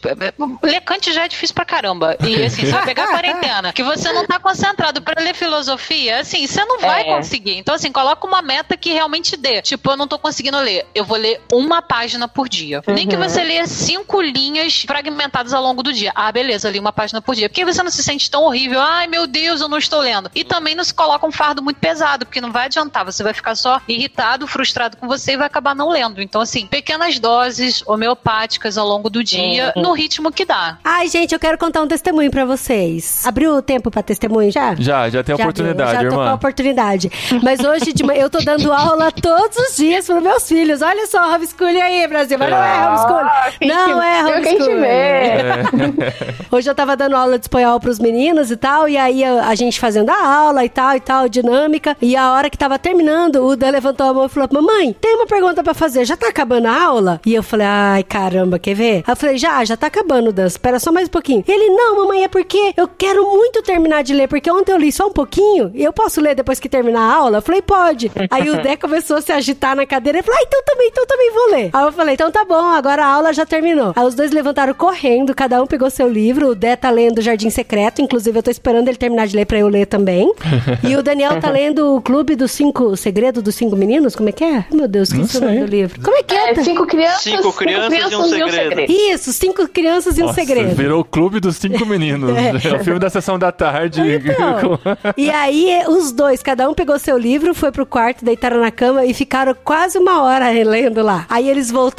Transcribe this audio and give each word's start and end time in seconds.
Ler 0.63 0.81
Kant 0.81 1.13
já 1.13 1.25
é 1.25 1.29
difícil 1.29 1.55
pra 1.55 1.65
caramba. 1.65 2.17
E 2.27 2.43
assim, 2.43 2.65
você 2.67 2.73
vai 2.73 2.85
pegar 2.85 3.05
a 3.05 3.09
quarentena, 3.13 3.73
que 3.73 3.83
você 3.83 4.13
não 4.13 4.27
tá 4.27 4.39
concentrado 4.39 5.01
pra 5.03 5.21
ler 5.23 5.35
filosofia, 5.35 6.21
assim, 6.21 6.47
você 6.47 6.65
não 6.65 6.79
vai 6.81 7.03
É. 7.03 7.05
conseguir. 7.17 7.57
Então, 7.59 7.75
assim, 7.75 7.93
coloca 7.93 8.27
uma 8.27 8.43
meta 8.43 8.77
que 8.77 8.93
realmente 8.93 9.37
dê. 9.37 9.61
Tipo, 9.63 9.91
eu 9.91 9.97
não 9.97 10.07
tô 10.09 10.19
conseguindo 10.19 10.59
ler. 10.59 10.87
Eu 10.95 11.05
vou 11.05 11.17
ler 11.19 11.41
uma 11.53 11.83
página 11.83 12.22
por 12.29 12.49
dia. 12.49 12.83
Nem 12.87 13.07
que 13.07 13.17
você 13.17 13.43
leia 13.43 13.67
cinco 13.67 14.21
linhas 14.21 14.83
fragmentadas 14.87 15.53
ao 15.53 15.63
longo 15.63 15.83
do 15.83 15.93
dia. 15.93 16.13
Ah, 16.15 16.31
beleza, 16.33 16.71
li 16.71 16.79
uma 16.79 16.93
página 16.93 17.21
por 17.21 17.35
dia. 17.35 17.49
Porque 17.49 17.65
você 17.65 17.83
não 17.83 17.91
se 17.91 18.03
sente 18.03 18.31
tão 18.31 18.43
horrível. 18.45 18.81
Ai, 18.81 19.07
meu 19.07 19.27
Deus, 19.27 19.61
eu 19.61 19.69
não 19.69 19.79
estou 19.79 20.01
lendo. 20.01 20.31
E 20.35 20.45
também 20.45 20.75
não 20.75 20.85
se 20.85 20.95
coloca 20.95 21.27
um 21.27 21.33
fardo 21.33 21.63
muito 21.63 21.79
pesado, 21.79 22.25
porque 22.27 22.41
não 22.41 22.53
vai 22.53 22.67
adiantar. 22.67 23.05
Você 23.05 23.23
vai 23.23 23.33
ficar 23.33 23.55
só 23.55 23.81
irritado, 23.89 24.47
frustrado 24.47 24.97
com 24.97 25.07
você 25.07 25.33
e 25.33 25.37
vai 25.37 25.47
acabar 25.47 25.75
não 25.75 25.89
lendo. 25.91 26.21
Então, 26.23 26.41
assim, 26.41 26.67
pequenas 26.67 27.19
doses 27.19 27.83
homeopáticas 27.87 28.77
ao 28.79 28.87
longo 28.87 29.09
do 29.11 29.23
dia, 29.25 29.73
no 29.77 29.93
ritmo 29.93 30.31
que 30.33 30.45
dá. 30.45 30.79
Ai, 30.85 31.09
gente, 31.09 31.33
eu 31.33 31.39
quero 31.41 31.57
contar 31.59 31.83
um 31.83 31.89
testemunho 31.89 32.31
pra 32.31 32.45
vocês. 32.45 33.25
Abriu 33.27 33.55
o 33.57 33.63
tempo 33.63 33.91
pra 33.91 34.03
testemunho 34.03 34.51
já? 34.51 34.75
Já, 34.77 35.09
já 35.09 35.23
tem 35.23 35.37
Já 35.37 35.43
oportunidade, 35.45 35.93
deu, 35.93 36.03
já 36.03 36.09
tô 36.09 36.15
com 36.15 36.21
a 36.21 36.25
irmã. 36.25 36.35
oportunidade. 36.35 37.11
Mas 37.43 37.61
hoje 37.61 37.93
de 37.93 38.03
manhã 38.05 38.23
eu 38.23 38.31
tô 38.31 38.39
dando 38.39 38.73
aula 38.73 39.11
todos 39.11 39.57
os 39.57 39.77
dias 39.77 40.07
pros 40.07 40.23
meus 40.23 40.49
filhos. 40.49 40.83
Olha 40.83 41.07
só, 41.07 41.35
homeschooling 41.35 41.81
aí, 41.81 42.07
Brasil. 42.13 42.39
Mas 42.39 42.51
não 42.51 42.63
é 42.63 42.89
homeschooling. 42.89 43.31
quem 43.59 43.69
Não 43.69 44.03
é 44.03 44.25
homeschooling. 44.25 44.81
vê. 44.81 46.47
Hoje 46.51 46.71
eu 46.71 46.75
tava 46.75 46.97
dando 46.97 47.17
aula 47.17 47.39
de 47.39 47.45
espanhol 47.45 47.81
pros 47.81 47.99
meninos 47.99 48.51
e 48.51 48.57
tal, 48.57 48.89
e 48.89 48.97
aí 48.97 49.25
a, 49.25 49.47
a 49.49 49.55
gente 49.55 49.81
fazendo 49.81 50.11
a 50.11 50.27
aula 50.37 50.65
e 50.65 50.69
tal, 50.69 50.97
e 50.97 51.01
tal, 51.01 51.29
dinâmica. 51.29 51.97
E 52.01 52.17
a 52.17 52.33
hora 52.33 52.51
que 52.51 52.59
tava 52.59 52.79
terminando, 52.79 53.45
o 53.45 53.57
Dan 53.57 53.71
levantou 53.71 54.07
a 54.09 54.15
mão 54.15 54.27
e 54.27 54.29
falou: 54.29 54.49
Mamãe, 54.53 54.93
tem 55.01 55.15
uma 55.15 55.27
pergunta 55.27 55.63
pra 55.63 55.75
fazer, 55.75 56.05
já 56.05 56.17
tá 56.17 56.29
acabando 56.29 56.67
a 56.67 56.83
aula? 56.83 57.21
E 57.25 57.35
eu 57.35 57.43
falei: 57.43 57.67
Ai, 57.67 58.03
caramba, 58.03 58.59
quer 58.59 58.75
ver? 58.75 58.97
Aí 59.07 59.13
eu 59.13 59.17
falei: 59.17 59.39
Já, 59.39 59.65
já 59.65 59.77
tá 59.77 59.87
acabando, 59.87 60.33
Dan, 60.33 60.47
espera 60.47 60.79
só 60.79 60.93
mais 60.93 61.09
um 61.09 61.11
pouquinho. 61.11 61.45
Ele: 61.47 61.71
Não, 61.75 61.97
mamãe, 61.97 62.25
é 62.25 62.29
porque 62.29 62.73
eu 62.77 62.87
quero 62.89 63.23
muito 63.31 63.63
terminar 63.63 64.03
de 64.03 64.13
ler, 64.15 64.29
porque 64.29 64.51
ontem 64.51 64.73
eu 64.73 64.79
li 64.79 64.93
só 64.93 65.07
um 65.07 65.13
pouquinho, 65.13 65.71
e 65.75 65.83
eu 65.83 65.93
posso 65.93 66.21
ler 66.21 66.35
depois 66.35 66.61
que 66.61 66.69
terminar 66.69 67.01
a 67.01 67.15
aula? 67.15 67.39
Eu 67.39 67.43
falei: 67.43 67.63
Pode. 67.63 68.11
Aí 68.31 68.51
o 68.51 68.61
Dé 68.63 68.77
começou 68.77 69.17
a 69.17 69.21
se 69.21 69.33
agitar 69.33 69.75
na 69.75 69.87
cadeira 69.87 70.19
e 70.19 70.23
falou: 70.23 70.39
Ah, 70.39 70.45
então 70.47 70.63
também, 70.65 70.89
então 70.89 71.07
também 71.07 71.33
vou 71.33 71.51
ler. 71.51 71.71
Aí 71.73 71.85
eu 71.85 71.93
falei: 71.93 72.02
Então 72.11 72.31
tá 72.31 72.45
bom, 72.45 72.69
agora 72.69 73.05
a 73.05 73.09
aula 73.09 73.33
já 73.33 73.45
terminou. 73.45 73.93
Aí 73.95 74.05
os 74.05 74.15
dois 74.15 74.31
levantaram 74.31 74.75
correndo, 74.75 75.35
cada 75.35 75.63
um 75.63 75.67
pegou 75.67 75.91
seu 75.91 76.09
livro. 76.09 76.49
O 76.51 76.55
Dé 76.55 76.77
tá 76.77 76.91
lendo 76.91 77.21
Jardim 77.21 77.51
Secreto, 77.51 78.01
inclusive 78.01 78.39
eu 78.39 78.43
tô 78.43 78.51
esperando 78.51 78.89
ele 78.89 78.97
terminar 78.97 79.27
de 79.27 79.37
ler 79.37 79.47
pra 79.47 79.59
eu 79.59 79.69
ler 79.69 79.87
também. 79.87 80.33
e 80.83 80.97
o 80.97 81.03
Daniel 81.03 81.41
tá 81.41 81.51
lendo 81.51 81.97
o 81.97 82.01
Clube 82.01 82.35
dos 82.35 82.51
Cinco 82.51 82.85
o 82.85 82.97
Segredo 82.97 83.43
dos 83.43 83.55
Cinco 83.55 83.77
Meninos, 83.77 84.17
como 84.17 84.29
é 84.29 84.33
que 84.33 84.45
é? 84.45 84.65
Meu 84.73 84.89
Deus, 84.89 85.11
esqueci 85.11 85.39
o 85.39 85.41
nome 85.41 85.61
do 85.61 85.67
livro. 85.67 86.01
Como 86.01 86.17
é 86.17 86.23
que 86.23 86.35
é? 86.35 86.51
É, 86.51 86.55
cinco 86.63 86.87
crianças, 86.87 87.23
Cinco 87.23 87.53
crianças 87.53 88.13
e 88.13 88.17
um 88.17 88.25
segredo. 88.25 88.93
Isso, 88.93 89.33
Cinco 89.33 89.69
Crianças 89.69 90.19
e 90.19 90.23
um 90.23 90.27
Nossa, 90.27 90.41
Segredo. 90.41 90.75
virou 90.75 91.01
o 91.01 91.05
Clube 91.05 91.41
dos 91.41 91.57
Cinco 91.57 91.85
Meninos. 91.87 92.33
É, 92.63 92.75
o 92.75 92.85
filme 92.85 92.99
da 92.99 93.09
sessão 93.11 93.39
da 93.39 93.51
tarde. 93.51 94.01
Então, 94.01 94.79
e 95.17 95.31
aí, 95.31 95.83
os 95.89 96.13
dois, 96.13 96.43
cada 96.43 96.69
um 96.69 96.75
pegou 96.75 96.99
seu 96.99 97.17
livro, 97.17 97.55
foi 97.55 97.73
pro 97.73 97.87
quarto, 97.87 98.25
deitaram 98.25 98.61
na 98.61 98.71
cama 98.71 99.05
e 99.05 99.15
ficaram 99.15 99.55
quase 99.65 99.99
uma 99.99 100.23
hora 100.23 100.49
relendo 100.51 101.03
lá. 101.03 101.27
Aí 101.29 101.49
eles 101.49 101.71
voltaram, 101.71 101.92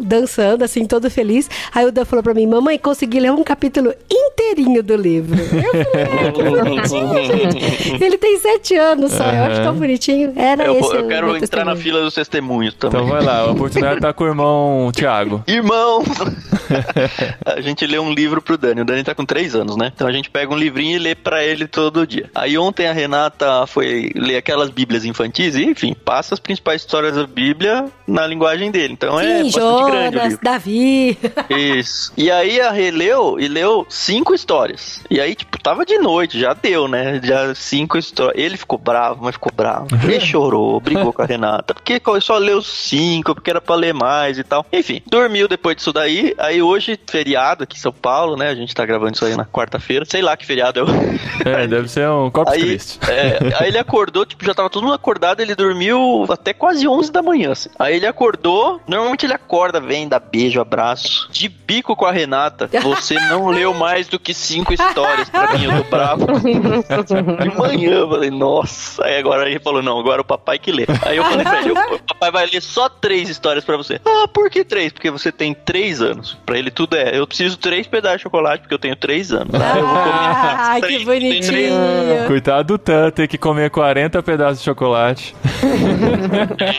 dançando, 0.00 0.64
assim, 0.64 0.86
todo 0.86 1.10
feliz. 1.10 1.48
Aí 1.74 1.84
o 1.84 1.92
Dan 1.92 2.04
falou 2.04 2.22
pra 2.22 2.34
mim, 2.34 2.46
mamãe, 2.46 2.78
consegui 2.78 3.20
ler 3.20 3.32
um 3.32 3.42
capítulo 3.42 3.92
inteirinho 4.10 4.82
do 4.82 4.96
livro. 4.96 5.36
Eu 5.38 5.46
falei, 5.46 6.04
"Ah, 6.04 6.32
que 6.32 6.42
bonitinho, 6.42 7.24
gente. 7.24 8.04
Ele 8.04 8.18
tem 8.18 8.38
sete 8.38 8.74
anos 8.76 9.12
só, 9.12 9.24
eu 9.24 9.44
acho 9.44 9.62
tão 9.62 9.74
bonitinho. 9.74 10.32
Era 10.36 10.64
Eu, 10.64 10.78
esse 10.78 10.94
eu 10.94 11.08
quero 11.08 11.36
entrar 11.36 11.64
na 11.64 11.76
fila 11.76 12.00
dos 12.02 12.14
testemunhos 12.14 12.74
também. 12.74 13.00
Então 13.00 13.12
vai 13.12 13.24
lá, 13.24 13.40
a 13.40 13.50
oportunidade 13.50 14.00
tá 14.00 14.12
com 14.12 14.24
o 14.24 14.26
irmão 14.26 14.90
Thiago. 14.94 15.42
Irmão! 15.48 16.02
a 17.44 17.60
gente 17.60 17.86
lê 17.86 17.98
um 17.98 18.12
livro 18.12 18.40
pro 18.42 18.56
Dani. 18.58 18.80
O 18.82 18.84
Dani 18.84 19.04
tá 19.04 19.14
com 19.14 19.24
três 19.24 19.54
anos, 19.54 19.76
né? 19.76 19.92
Então 19.94 20.06
a 20.06 20.12
gente 20.12 20.30
pega 20.30 20.52
um 20.52 20.56
livrinho 20.56 20.96
e 20.96 20.98
lê 20.98 21.14
pra 21.14 21.44
ele 21.44 21.66
todo 21.66 22.06
dia. 22.06 22.30
Aí 22.34 22.56
ontem 22.58 22.86
a 22.86 22.92
Renata 22.92 23.66
foi 23.66 24.10
ler 24.14 24.36
aquelas 24.36 24.70
bíblias 24.70 25.04
infantis 25.04 25.54
e, 25.56 25.64
enfim, 25.64 25.94
passa 26.04 26.34
as 26.34 26.40
principais 26.40 26.82
histórias 26.82 27.14
da 27.16 27.26
Bíblia 27.26 27.86
na 28.06 28.26
linguagem 28.26 28.70
dele. 28.70 28.92
Então 28.92 29.05
é 29.20 29.38
Sim, 29.38 29.44
bastante 29.44 29.90
grande 29.90 30.08
o 30.08 30.12
Jonas, 30.12 30.28
livro. 30.30 30.38
Davi. 30.42 31.18
Isso. 31.50 32.12
E 32.16 32.30
aí 32.30 32.60
a 32.60 32.70
releu 32.70 33.38
e 33.38 33.48
leu 33.48 33.86
cinco 33.88 34.34
histórias. 34.34 35.00
E 35.10 35.20
aí, 35.20 35.34
tipo, 35.34 35.60
tava 35.60 35.84
de 35.84 35.98
noite, 35.98 36.38
já 36.38 36.54
deu, 36.54 36.88
né? 36.88 37.20
Já 37.22 37.54
cinco 37.54 37.98
histórias. 37.98 38.42
Ele 38.42 38.56
ficou 38.56 38.78
bravo, 38.78 39.20
mas 39.22 39.34
ficou 39.34 39.52
bravo. 39.54 39.88
Ele 40.04 40.20
chorou, 40.20 40.80
brigou 40.80 41.12
com 41.12 41.22
a 41.22 41.26
Renata. 41.26 41.74
Porque 41.74 42.00
só 42.20 42.38
leu 42.38 42.62
cinco, 42.62 43.34
porque 43.34 43.50
era 43.50 43.60
pra 43.60 43.74
ler 43.74 43.92
mais 43.94 44.38
e 44.38 44.44
tal. 44.44 44.64
Enfim, 44.72 45.02
dormiu 45.06 45.48
depois 45.48 45.76
disso 45.76 45.92
daí. 45.92 46.34
Aí 46.38 46.62
hoje, 46.62 46.98
feriado 47.08 47.64
aqui 47.64 47.76
em 47.76 47.80
São 47.80 47.92
Paulo, 47.92 48.36
né? 48.36 48.48
A 48.48 48.54
gente 48.54 48.74
tá 48.74 48.84
gravando 48.84 49.14
isso 49.14 49.24
aí 49.24 49.36
na 49.36 49.44
quarta-feira. 49.44 50.04
Sei 50.04 50.22
lá 50.22 50.36
que 50.36 50.46
feriado 50.46 50.80
é 50.80 50.82
o. 50.82 50.86
É, 51.44 51.66
deve 51.66 51.88
ser 51.88 52.08
um 52.08 52.30
Corpus 52.30 52.54
Aí, 52.54 52.60
Christi. 52.62 52.98
é, 53.10 53.38
aí 53.60 53.68
ele 53.68 53.78
acordou, 53.78 54.24
tipo, 54.26 54.44
já 54.44 54.54
tava 54.54 54.70
todo 54.70 54.82
mundo 54.82 54.94
acordado, 54.94 55.40
ele 55.40 55.54
dormiu 55.54 56.24
até 56.28 56.52
quase 56.52 56.86
11 56.86 57.12
da 57.12 57.22
manhã, 57.22 57.52
assim. 57.52 57.68
Aí 57.78 57.96
ele 57.96 58.06
acordou, 58.06 58.80
normalmente 58.96 59.26
ele 59.26 59.34
acorda, 59.34 59.80
vem, 59.80 60.08
dá 60.08 60.18
beijo, 60.18 60.60
abraço, 60.60 61.28
de 61.30 61.48
bico 61.48 61.94
com 61.94 62.04
a 62.06 62.12
Renata. 62.12 62.68
Você 62.82 63.14
não 63.14 63.48
leu 63.50 63.72
mais 63.74 64.08
do 64.08 64.18
que 64.18 64.32
cinco 64.34 64.72
histórias 64.72 65.28
pra 65.28 65.52
mim, 65.52 65.64
eu 65.64 65.84
tô 65.84 65.90
bravo. 65.90 66.26
De 66.40 67.56
manhã, 67.56 67.90
eu 67.92 68.08
falei, 68.08 68.30
nossa. 68.30 69.04
Aí 69.04 69.18
agora 69.18 69.48
ele 69.48 69.60
falou, 69.60 69.82
não, 69.82 69.98
agora 69.98 70.20
o 70.20 70.24
papai 70.24 70.58
que 70.58 70.72
lê. 70.72 70.86
Aí 71.02 71.16
eu 71.16 71.24
falei 71.24 71.44
pra 71.44 71.60
ele, 71.60 71.72
o 71.72 71.98
papai 72.06 72.30
vai 72.30 72.46
ler 72.46 72.60
só 72.60 72.88
três 72.88 73.28
histórias 73.28 73.64
pra 73.64 73.76
você. 73.76 74.00
Ah, 74.04 74.28
por 74.28 74.50
que 74.50 74.64
três? 74.64 74.92
Porque 74.92 75.10
você 75.10 75.30
tem 75.30 75.54
três 75.54 76.00
anos. 76.00 76.36
Pra 76.46 76.58
ele 76.58 76.70
tudo 76.70 76.96
é, 76.96 77.18
eu 77.18 77.26
preciso 77.26 77.56
três 77.56 77.86
pedaços 77.86 78.18
de 78.18 78.22
chocolate 78.24 78.60
porque 78.62 78.74
eu 78.74 78.78
tenho 78.78 78.96
três 78.96 79.32
anos. 79.32 79.54
Ah, 79.54 79.78
eu 79.78 79.86
vou 79.86 79.96
comer 79.96 80.10
Ai, 80.58 80.80
que 80.80 80.86
três, 80.86 81.04
três. 81.04 81.20
bonitinho. 81.22 82.26
Coitado 82.26 82.66
do 82.66 82.78
Tan 82.78 83.10
ter 83.10 83.28
que 83.28 83.38
comer 83.38 83.70
40 83.70 84.22
pedaços 84.22 84.58
de 84.58 84.64
chocolate. 84.64 85.34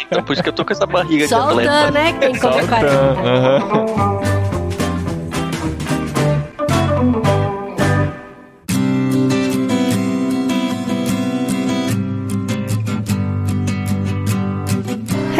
Então 0.05 0.23
por 0.25 0.33
isso 0.33 0.43
que 0.43 0.49
eu 0.49 0.53
tô 0.53 0.65
com 0.65 0.73
essa 0.73 0.85
barriga 0.85 1.25
aqui 1.25 1.33
Só 1.33 1.53
o. 1.53 1.61
Dan, 1.61 1.91
né, 1.91 2.06
que 2.13 2.19
tem 2.19 2.33
que 2.33 2.39
comer 2.39 2.63
o 2.63 2.67
40. 2.67 2.87
Tan. 2.89 4.26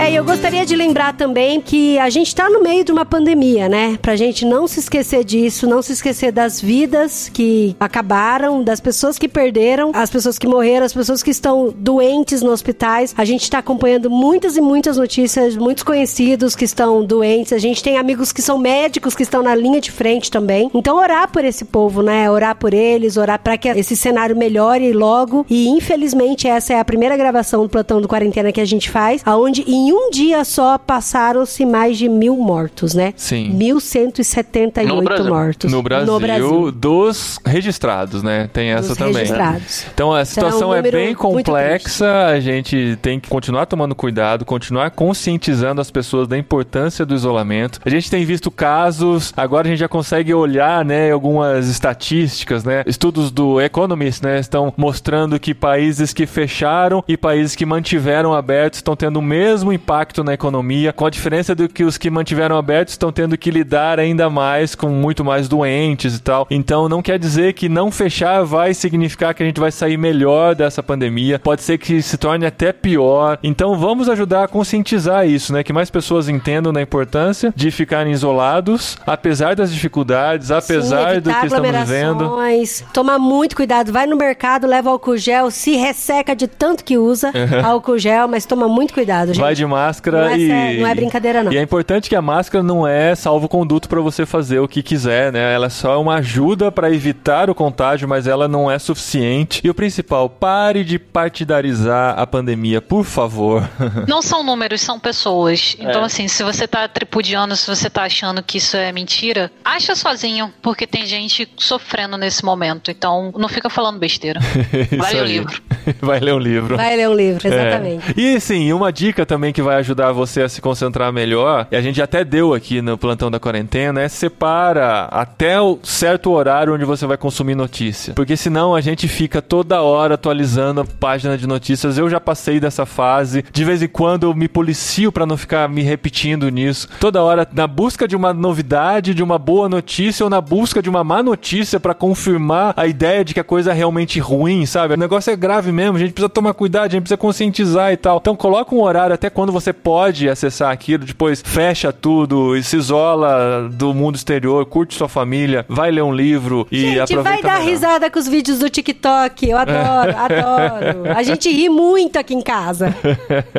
É, 0.08 0.14
eu 0.14 0.24
gostaria 0.24 0.66
de 0.66 0.74
lembrar 0.74 1.14
também 1.18 1.60
que 1.60 2.00
a 2.00 2.10
gente 2.10 2.34
tá 2.34 2.50
no 2.50 2.64
meio 2.64 2.82
de 2.82 2.94
uma 2.94 3.06
pandemia, 3.06 3.68
né? 3.68 4.00
Pra 4.02 4.16
gente 4.16 4.46
não 4.46 4.66
se 4.66 4.80
esquecer 4.80 5.22
disso, 5.22 5.68
não 5.68 5.82
se 5.82 5.92
esquecer 5.92 6.32
das 6.32 6.62
vidas 6.62 7.28
que 7.28 7.76
acabaram, 7.78 8.64
das 8.64 8.80
pessoas 8.80 9.18
que 9.18 9.28
perderam, 9.28 9.92
as 9.94 10.10
pessoas 10.10 10.40
que 10.40 10.48
morreram, 10.48 10.86
as 10.86 10.94
pessoas 10.94 11.22
que 11.22 11.30
estão 11.30 11.74
doentes 11.76 12.42
nos 12.42 12.54
hospitais. 12.54 13.14
A 13.18 13.26
gente 13.26 13.50
tá 13.50 13.58
acompanhando 13.58 14.10
muitas 14.10 14.56
e 14.56 14.62
muitas 14.62 14.96
notícias, 14.96 15.58
muitos 15.58 15.84
conhecidos 15.84 16.56
que 16.56 16.64
estão 16.64 17.04
doentes. 17.04 17.52
A 17.52 17.58
gente 17.58 17.84
tem 17.84 17.98
amigos 17.98 18.32
que 18.32 18.42
são 18.42 18.58
médicos 18.58 19.14
que 19.14 19.24
estão 19.24 19.44
na 19.44 19.54
linha 19.56 19.82
de 19.82 19.92
frente 19.92 20.32
também. 20.32 20.72
Então, 20.74 20.96
orar 20.96 21.30
por 21.30 21.44
esse 21.44 21.66
povo, 21.66 22.02
né? 22.02 22.32
Orar 22.32 22.56
por 22.56 22.74
eles, 22.74 23.18
orar 23.18 23.40
para 23.40 23.58
que 23.58 23.68
esse 23.68 23.98
cenário 23.98 24.38
melhore 24.38 24.94
logo. 24.94 25.46
E 25.50 25.68
infelizmente 25.68 26.48
essa 26.48 26.72
é 26.72 26.80
a 26.80 26.86
primeira 26.86 27.18
gravação 27.18 27.64
do 27.64 27.70
plantão 27.70 28.00
do 28.00 28.08
quarentena 28.08 28.54
que 28.54 28.62
a 28.62 28.66
gente 28.66 28.90
faz, 28.90 29.22
aonde 29.26 29.64
em 29.68 29.92
um 29.92 29.97
dia 30.12 30.44
só 30.44 30.78
passaram-se 30.78 31.66
mais 31.66 31.98
de 31.98 32.08
mil 32.10 32.36
mortos, 32.38 32.94
né? 32.94 33.14
Sim. 33.16 33.52
1.178 33.58 34.86
No 34.88 35.02
Brasil. 35.02 35.26
mortos. 35.30 35.72
No 35.72 35.82
Brasil, 35.84 36.72
dos 36.72 37.40
registrados, 37.46 38.24
né? 38.24 38.50
Tem 38.54 38.70
essa 38.70 38.90
Dos 38.90 38.98
também. 38.98 39.14
registrados. 39.16 39.86
Então 39.94 40.14
a 40.14 40.24
situação 40.26 40.74
é 40.74 40.78
número 40.78 40.98
bem 40.98 41.08
muito 41.08 41.18
complexa, 41.20 42.28
a 42.28 42.40
gente 42.40 42.98
tem 43.02 43.20
que 43.20 43.30
continuar 43.30 43.66
tomando 43.66 43.96
cuidado, 43.96 44.46
continuar 44.46 44.92
conscientizando 44.92 45.82
as 45.82 45.92
pessoas 45.92 46.28
da 46.28 46.38
importância 46.38 47.06
do 47.06 47.14
isolamento. 47.16 47.80
A 47.86 47.90
gente 47.90 48.10
tem 48.10 48.24
visto 48.26 48.50
casos, 48.52 49.34
agora 49.36 49.68
a 49.68 49.70
gente 49.70 49.80
já 49.80 49.88
consegue 49.88 50.34
olhar, 50.34 50.84
né, 50.86 51.12
algumas 51.12 51.68
estatísticas, 51.68 52.64
né? 52.64 52.84
Estudos 52.86 53.32
do 53.32 53.60
Economist, 53.62 54.24
né, 54.24 54.40
estão 54.40 54.74
mostrando 54.78 55.40
que 55.40 55.54
países 55.54 56.14
que 56.14 56.26
fecharam 56.26 57.04
e 57.08 57.18
países 57.18 57.56
que 57.56 57.66
mantiveram 57.66 58.34
abertos 58.34 58.80
estão 58.80 58.96
tendo 58.96 59.18
o 59.18 59.22
mesmo 59.22 59.72
impacto 59.74 59.87
na 60.24 60.34
economia, 60.34 60.92
com 60.92 61.06
a 61.06 61.10
diferença 61.10 61.56
do 61.56 61.70
que 61.70 61.84
os 61.84 61.98
que 61.98 62.10
mantiveram 62.10 62.58
abertos 62.58 62.94
estão 62.94 63.12
tendo 63.12 63.38
que 63.38 63.50
lidar 63.50 64.00
ainda 64.00 64.30
mais 64.30 64.76
com 64.76 64.90
muito 64.90 65.24
mais 65.24 65.48
doentes 65.48 66.16
e 66.16 66.22
tal. 66.22 66.46
Então 66.52 66.90
não 66.90 67.02
quer 67.02 67.18
dizer 67.18 67.54
que 67.54 67.70
não 67.70 67.90
fechar 67.90 68.44
vai 68.44 68.74
significar 68.74 69.34
que 69.34 69.42
a 69.42 69.46
gente 69.46 69.60
vai 69.60 69.72
sair 69.72 69.98
melhor 69.98 70.56
dessa 70.56 70.84
pandemia. 70.84 71.40
Pode 71.40 71.64
ser 71.64 71.78
que 71.78 72.02
se 72.02 72.18
torne 72.18 72.46
até 72.46 72.74
pior. 72.74 73.40
Então 73.42 73.78
vamos 73.78 74.10
ajudar 74.10 74.44
a 74.44 74.48
conscientizar 74.48 75.26
isso, 75.26 75.54
né? 75.54 75.64
Que 75.64 75.72
mais 75.72 75.90
pessoas 75.90 76.28
entendam 76.28 76.74
da 76.74 76.82
importância 76.82 77.54
de 77.56 77.72
ficarem 77.72 78.12
isolados, 78.12 78.98
apesar 79.06 79.56
das 79.56 79.72
dificuldades, 79.72 80.52
apesar 80.52 81.16
Sim, 81.16 81.22
do 81.22 81.30
que 81.30 81.46
estamos 81.46 81.54
aglomerações, 81.54 82.84
Tomar 82.94 83.18
muito 83.20 83.56
cuidado. 83.56 83.92
Vai 83.92 84.06
no 84.06 84.18
mercado, 84.18 84.68
leva 84.68 84.90
álcool 84.90 85.18
gel, 85.18 85.50
se 85.50 85.76
resseca 85.76 86.36
de 86.36 86.48
tanto 86.48 86.84
que 86.84 86.98
usa 86.98 87.32
álcool 87.64 87.98
gel, 87.98 88.28
mas 88.28 88.46
toma 88.46 88.68
muito 88.68 88.94
cuidado, 88.94 89.28
gente. 89.28 89.40
Vai 89.40 89.56
de 89.56 89.66
máscara 89.78 90.22
Não 90.26 90.28
é 90.30 90.38
e. 90.40 90.80
não 90.80 90.88
é 90.88 90.96
brincadeira, 90.96 91.44
não. 91.44 91.52
E 91.54 91.58
é 91.58 91.62
importante 91.62 92.10
que 92.10 92.16
a 92.16 92.22
máscara 92.22 92.64
não 92.64 92.88
é 92.88 93.14
salvo-conduto 93.16 93.88
para 93.88 94.02
você 94.02 94.26
fazer 94.26 94.60
o 94.60 94.68
que 94.68 94.82
quiser, 94.82 95.32
né? 95.32 95.54
Ela 95.54 95.68
é 95.68 95.70
só 95.70 96.02
uma 96.02 96.16
ajuda 96.16 96.72
para 96.72 96.92
evitar 96.92 97.50
o 97.50 97.56
contágio, 97.56 98.08
mas 98.08 98.28
ela 98.28 98.48
não 98.48 98.70
é 98.70 98.80
suficiente. 98.80 99.62
E 99.64 99.70
o 99.70 99.74
principal, 99.74 100.30
pare 100.30 100.84
de 100.84 100.98
partidarizar 100.98 102.18
a 102.20 102.26
pandemia, 102.28 102.82
por 102.82 103.04
favor. 103.04 103.68
Não 104.08 104.22
são 104.22 104.44
números, 104.44 104.82
são 104.82 105.00
pessoas. 105.00 105.76
Então, 105.80 106.02
É. 106.02 106.06
assim, 106.06 106.28
se 106.28 106.44
você 106.44 106.68
tá 106.68 106.88
tripudiando, 106.88 107.56
se 107.56 107.68
você 107.68 107.90
tá 107.90 108.04
achando 108.04 108.42
que 108.44 108.58
isso 108.58 108.76
é 108.78 108.92
mentira, 108.92 109.52
acha 109.64 109.96
sozinho, 109.96 110.52
porque 110.62 110.86
tem 110.88 111.06
gente 111.06 111.48
sofrendo 111.58 112.18
nesse 112.18 112.44
momento. 112.44 112.90
Então, 112.92 113.32
não 113.38 113.48
fica 113.50 113.70
falando 113.70 114.00
besteira. 114.00 114.40
Isso 114.92 114.98
Vale 114.98 115.20
o 115.22 115.26
livro. 115.26 115.62
Vai 116.02 116.20
ler 116.20 116.34
um 116.34 116.40
livro. 116.40 116.78
Vai 116.78 116.96
ler 116.96 117.10
um 117.10 117.14
livro, 117.14 117.48
exatamente. 117.48 118.04
É. 118.10 118.22
E 118.22 118.40
sim, 118.40 118.72
uma 118.74 118.92
dica 118.92 119.26
também 119.26 119.54
que 119.58 119.62
vai 119.64 119.78
ajudar 119.78 120.12
você 120.12 120.44
a 120.44 120.50
se 120.50 120.62
concentrar 120.62 121.12
melhor, 121.12 121.66
e 121.72 121.76
a 121.76 121.82
gente 121.82 122.00
até 122.00 122.24
deu 122.24 122.54
aqui 122.54 122.80
no 122.80 122.96
plantão 122.96 123.32
da 123.32 123.40
quarentena, 123.40 124.04
é 124.04 124.08
separa 124.08 125.06
até 125.06 125.60
o 125.60 125.80
certo 125.82 126.30
horário 126.30 126.76
onde 126.76 126.86
você 126.86 127.08
vai 127.08 127.18
consumir 127.18 127.56
notícia. 127.56 128.14
Porque 128.14 128.38
senão 128.38 128.76
a 128.76 128.82
gente 128.82 129.08
fica 129.08 129.42
toda 129.42 129.82
hora 129.82 130.14
atualizando 130.14 130.82
a 130.82 130.86
página 130.86 131.36
de 131.36 131.48
notícias. 131.48 131.98
Eu 131.98 132.08
já 132.08 132.20
passei 132.20 132.60
dessa 132.60 132.86
fase. 132.86 133.44
De 133.52 133.66
vez 133.66 133.82
em 133.82 133.88
quando 133.88 134.28
eu 134.28 134.36
me 134.36 134.48
policio 134.48 135.12
pra 135.12 135.26
não 135.26 135.36
ficar 135.36 135.68
me 135.68 135.82
repetindo 135.82 136.50
nisso. 136.50 136.88
Toda 137.00 137.24
hora 137.24 137.48
na 137.52 137.66
busca 137.66 138.08
de 138.08 138.16
uma 138.16 138.32
novidade, 138.36 139.16
de 139.16 139.24
uma 139.24 139.40
boa 139.40 139.68
notícia 139.68 140.24
ou 140.24 140.30
na 140.30 140.40
busca 140.40 140.84
de 140.84 140.90
uma 140.90 141.04
má 141.04 141.24
notícia 141.24 141.80
pra 141.80 141.96
confirmar 141.96 142.76
a 142.78 142.86
ideia 142.86 143.26
de 143.26 143.34
que 143.34 143.40
a 143.40 143.44
coisa 143.44 143.72
é 143.72 143.74
realmente 143.74 144.20
ruim, 144.20 144.68
sabe? 144.68 144.94
O 144.94 144.98
negócio 144.98 145.32
é 145.32 145.36
grave 145.36 145.72
mesmo, 145.72 145.98
a 145.98 146.00
gente 146.00 146.14
precisa 146.14 146.30
tomar 146.30 146.54
cuidado, 146.54 146.86
a 146.86 146.90
gente 146.90 147.02
precisa 147.02 147.18
conscientizar 147.18 147.92
e 147.92 147.98
tal. 147.98 148.18
Então 148.18 148.36
coloca 148.36 148.76
um 148.76 148.84
horário 148.84 149.16
até 149.16 149.32
quando 149.32 149.47
você 149.52 149.72
pode 149.74 150.30
acessar 150.30 150.72
aquilo, 150.72 151.06
depois 151.06 151.42
fecha 151.46 151.92
tudo 151.92 152.56
e 152.56 152.64
se 152.64 152.78
isola 152.78 153.70
do 153.72 153.94
mundo 153.94 154.16
exterior, 154.16 154.66
curte 154.66 154.96
sua 154.96 155.08
família, 155.10 155.66
vai 155.68 155.92
ler 155.92 156.02
um 156.04 156.14
livro 156.14 156.68
e 156.72 156.82
Gente, 156.82 157.00
aproveita 157.00 157.30
vai 157.30 157.42
dar 157.42 157.60
melhor. 157.60 157.72
risada 157.72 158.10
com 158.10 158.20
os 158.20 158.28
vídeos 158.28 158.60
do 158.60 158.70
TikTok. 158.70 159.50
Eu 159.50 159.58
adoro, 159.58 160.16
adoro. 160.18 161.18
A 161.18 161.24
gente 161.24 161.50
ri 161.52 161.70
muito 161.70 162.18
aqui 162.18 162.34
em 162.34 162.42
casa. 162.42 162.96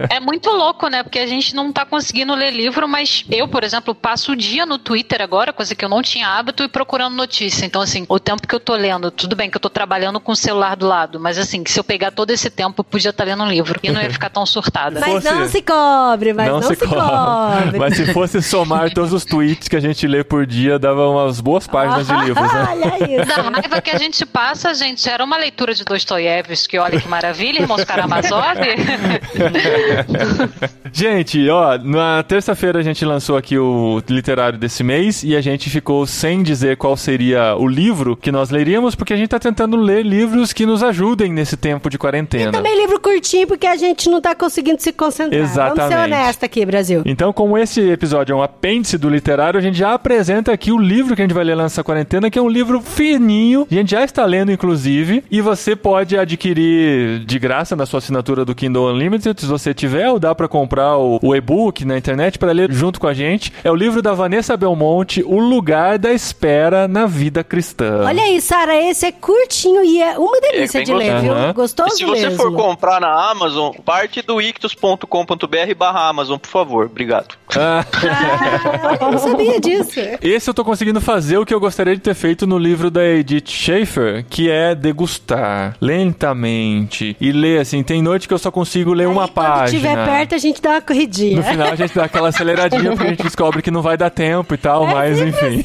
É 0.09 0.21
muito 0.21 0.51
louco, 0.51 0.89
né? 0.89 1.03
Porque 1.03 1.19
a 1.19 1.27
gente 1.27 1.55
não 1.55 1.73
tá 1.73 1.85
conseguindo 1.85 2.35
ler 2.35 2.51
livro, 2.51 2.89
mas 2.89 3.25
eu, 3.31 3.49
por 3.49 3.65
exemplo, 3.65 3.95
passo 3.95 4.33
o 4.33 4.37
dia 4.37 4.65
no 4.67 4.79
Twitter 4.79 5.21
agora, 5.23 5.53
coisa 5.53 5.75
que 5.75 5.85
eu 5.85 5.89
não 5.89 6.03
tinha 6.03 6.29
hábito, 6.29 6.63
e 6.63 6.69
procurando 6.69 7.15
notícia. 7.15 7.65
Então, 7.65 7.81
assim, 7.81 8.05
o 8.09 8.19
tempo 8.19 8.47
que 8.47 8.55
eu 8.55 8.61
tô 8.61 8.75
lendo, 8.75 9.11
tudo 9.11 9.37
bem 9.37 9.51
que 9.51 9.57
eu 9.57 9.61
tô 9.61 9.71
trabalhando 9.71 10.21
com 10.21 10.33
o 10.33 10.37
celular 10.37 10.77
do 10.77 10.87
lado, 10.87 11.21
mas 11.21 11.39
assim, 11.39 11.63
que 11.63 11.71
se 11.71 11.79
eu 11.79 11.85
pegar 11.85 12.11
todo 12.11 12.31
esse 12.31 12.51
tempo, 12.51 12.81
eu 12.81 12.85
podia 12.85 13.11
estar 13.11 13.25
lendo 13.25 13.43
um 13.43 13.49
livro. 13.49 13.79
E 13.83 13.91
não 13.91 14.01
ia 14.01 14.11
ficar 14.11 14.31
tão 14.31 14.45
surtada. 14.45 15.01
Mas 15.01 15.25
não 15.25 15.49
se 15.49 15.63
cobre, 15.79 16.33
mas 16.33 16.49
não, 16.49 16.63
se, 16.63 16.77
cobre. 16.77 17.79
Mas 17.79 17.97
se 17.97 18.13
fosse 18.13 18.43
somar 18.43 18.93
todos 18.93 19.13
os 19.13 19.25
tweets 19.25 19.69
que 19.69 19.77
a 19.77 19.81
gente 19.81 20.07
lê 20.07 20.25
por 20.25 20.47
dia, 20.47 20.79
dava 20.79 21.09
umas 21.09 21.41
boas 21.41 21.67
páginas 21.67 22.07
de 22.07 22.15
livros, 22.27 22.53
né? 22.53 22.69
Olha 22.79 23.21
isso. 23.21 23.29
Da 23.29 23.43
raiva 23.43 23.81
que 23.81 23.91
a 23.91 23.99
gente 23.99 24.25
passa, 24.27 24.75
gente, 24.75 25.09
era 25.09 25.25
uma 25.25 25.37
leitura 25.37 25.75
de 25.75 25.85
Dostoiévski, 25.85 26.79
olha 26.79 27.01
que 27.01 27.09
maravilha, 27.09 27.61
irmãos 27.61 27.85
Karamazov. 27.85 28.59
Gente, 30.93 31.49
ó, 31.51 31.79
na 31.79 32.23
terça-feira 32.23 32.79
a 32.79 32.83
gente 32.83 33.05
lançou 33.05 33.37
aqui 33.37 33.59
o 33.59 34.03
literário 34.09 34.59
desse 34.59 34.83
mês 34.83 35.23
e 35.23 35.37
a 35.37 35.41
gente 35.41 35.69
ficou 35.69 36.07
sem 36.07 36.43
dizer 36.43 36.77
qual 36.77 36.97
seria 36.97 37.55
o 37.57 37.67
livro 37.67 38.17
que 38.17 38.33
nós 38.33 38.51
leríamos, 38.51 38.95
porque 38.95 39.13
a 39.13 39.17
gente 39.17 39.29
tá 39.29 39.39
tentando 39.39 39.77
ler 39.77 40.05
livros 40.05 40.53
que 40.53 40.65
nos 40.65 40.83
ajudem 40.83 41.33
nesse 41.33 41.57
tempo 41.57 41.91
de 41.91 41.99
quarentena. 41.99 42.53
Também 42.53 42.77
livro 42.81 42.99
curtinho, 43.01 43.47
porque 43.47 43.67
a 43.67 43.77
gente 43.77 44.09
não 44.09 44.21
tá 44.21 44.35
conseguindo 44.35 44.81
se 44.81 44.93
concentrar. 44.93 45.41
Vamos 45.69 45.85
ser 45.85 45.89
Exatamente. 45.95 46.15
honestos 46.15 46.45
aqui, 46.45 46.67
Brasil. 46.67 47.03
Então, 47.05 47.33
como 47.33 47.57
esse 47.59 47.81
episódio 47.91 48.33
é 48.33 48.37
um 48.37 48.43
apêndice 48.43 48.97
do 48.99 49.09
literário, 49.09 49.59
a 49.59 49.63
gente 49.63 49.77
já 49.79 49.95
apresenta 49.95 50.53
aqui 50.53 50.71
o 50.73 50.79
livro 50.79 51.15
que 51.15 51.23
a 51.23 51.25
gente 51.25 51.35
vai 51.35 51.45
ler 51.45 51.57
nessa 51.57 51.83
quarentena, 51.85 52.31
que 52.31 52.39
é 52.39 52.43
um 52.43 52.49
livro 52.49 52.81
fininho. 52.81 53.67
A 53.71 53.75
gente 53.75 53.91
já 53.91 54.05
está 54.05 54.25
lendo, 54.25 54.51
inclusive, 54.53 55.25
e 55.31 55.41
você 55.41 55.75
pode 55.77 56.17
adquirir 56.17 57.21
de 57.25 57.39
graça 57.39 57.75
na 57.77 57.87
sua 57.87 57.99
assinatura 57.99 58.45
do 58.45 58.55
Kindle 58.55 58.93
Unlimited, 58.93 59.41
se 59.41 59.47
você 59.47 59.73
tiver, 59.75 60.09
ou 60.11 60.19
dá 60.19 60.35
para 60.35 60.49
comprar 60.49 60.97
o, 60.97 61.19
o 61.23 61.35
e-book 61.35 61.85
na 61.85 61.97
internet 61.99 62.39
para 62.39 62.53
ler 62.53 62.71
junto 62.73 63.01
com 63.01 63.07
a 63.07 63.15
gente. 63.15 63.53
É 63.63 63.71
o 63.71 63.75
livro 63.75 64.01
da 64.03 64.13
Vanessa 64.13 64.57
Belmonte, 64.57 65.23
O 65.27 65.39
Lugar 65.39 65.99
da 65.99 66.13
Espera 66.13 66.89
na 66.89 67.07
Vida 67.07 67.43
Cristã. 67.45 68.05
Olha 68.05 68.23
aí, 68.23 68.41
Sara, 68.41 68.75
esse 68.81 69.07
é 69.07 69.13
curtinho 69.13 69.83
e 69.85 70.01
é 70.03 70.19
uma 70.19 70.41
delícia 70.41 70.79
É 70.81 70.83
de 70.83 70.93
ler, 70.95 71.21
viu? 71.21 71.33
gostoso. 71.55 71.69
Gostoso 71.69 71.95
E 71.95 71.97
se 71.99 72.05
você 72.05 72.29
mesmo. 72.29 72.37
for 72.43 72.53
comprar 72.55 73.01
na 73.01 73.31
Amazon, 73.31 73.73
parte 73.85 74.23
do 74.23 74.41
ictus.com.br 74.41 75.58
barra 75.75 76.09
Amazon, 76.09 76.39
por 76.39 76.49
favor. 76.49 76.87
Obrigado. 76.87 77.37
Ah. 77.57 77.85
Ah, 78.83 78.99
eu 79.01 79.13
não 79.13 79.19
sabia 79.19 79.61
disso. 79.61 80.01
Esse 80.21 80.51
eu 80.51 80.55
tô 80.55 80.65
conseguindo 80.65 81.01
fazer 81.01 81.39
o 81.39 81.47
que 81.47 81.55
eu 81.55 81.61
gostaria 81.61 81.95
de 81.95 82.01
ter 82.03 82.15
feito 82.15 82.47
no 82.47 82.59
livro 82.59 82.91
da 82.91 83.05
Edith 83.05 83.49
Schaefer, 83.51 84.25
que 84.29 84.51
é 84.51 84.75
degustar 84.75 85.77
lentamente 85.81 87.17
e 87.21 87.33
ler 87.33 87.61
assim. 87.61 87.83
Tem 87.83 88.03
noite 88.03 88.29
que 88.29 88.35
eu 88.35 88.39
só 88.39 88.51
consigo 88.51 88.93
ler 88.93 89.09
uma 89.09 89.23
Aí, 89.25 89.29
Quando 89.29 89.35
página. 89.47 89.65
estiver 89.67 90.05
perto, 90.05 90.35
a 90.35 90.39
gente 90.39 90.61
dá 90.63 90.71
uma 90.71 90.81
corridinha. 90.83 91.37
No 91.37 91.43
final 91.43 91.69
a 91.69 91.75
gente 91.77 91.95
dá 91.95 92.05
aquela 92.05 92.29
aceleradinha 92.29 92.91
porque 92.93 93.07
a 93.07 93.11
gente 93.11 93.23
descobre 93.23 93.63
que 93.63 93.71
não 93.71 93.83
vai 93.83 93.97
dar 93.97 94.11
tempo 94.11 94.55
e 94.55 94.57
tal, 94.59 94.89
É 94.89 94.95
mas 94.95 95.21
enfim. 95.21 95.63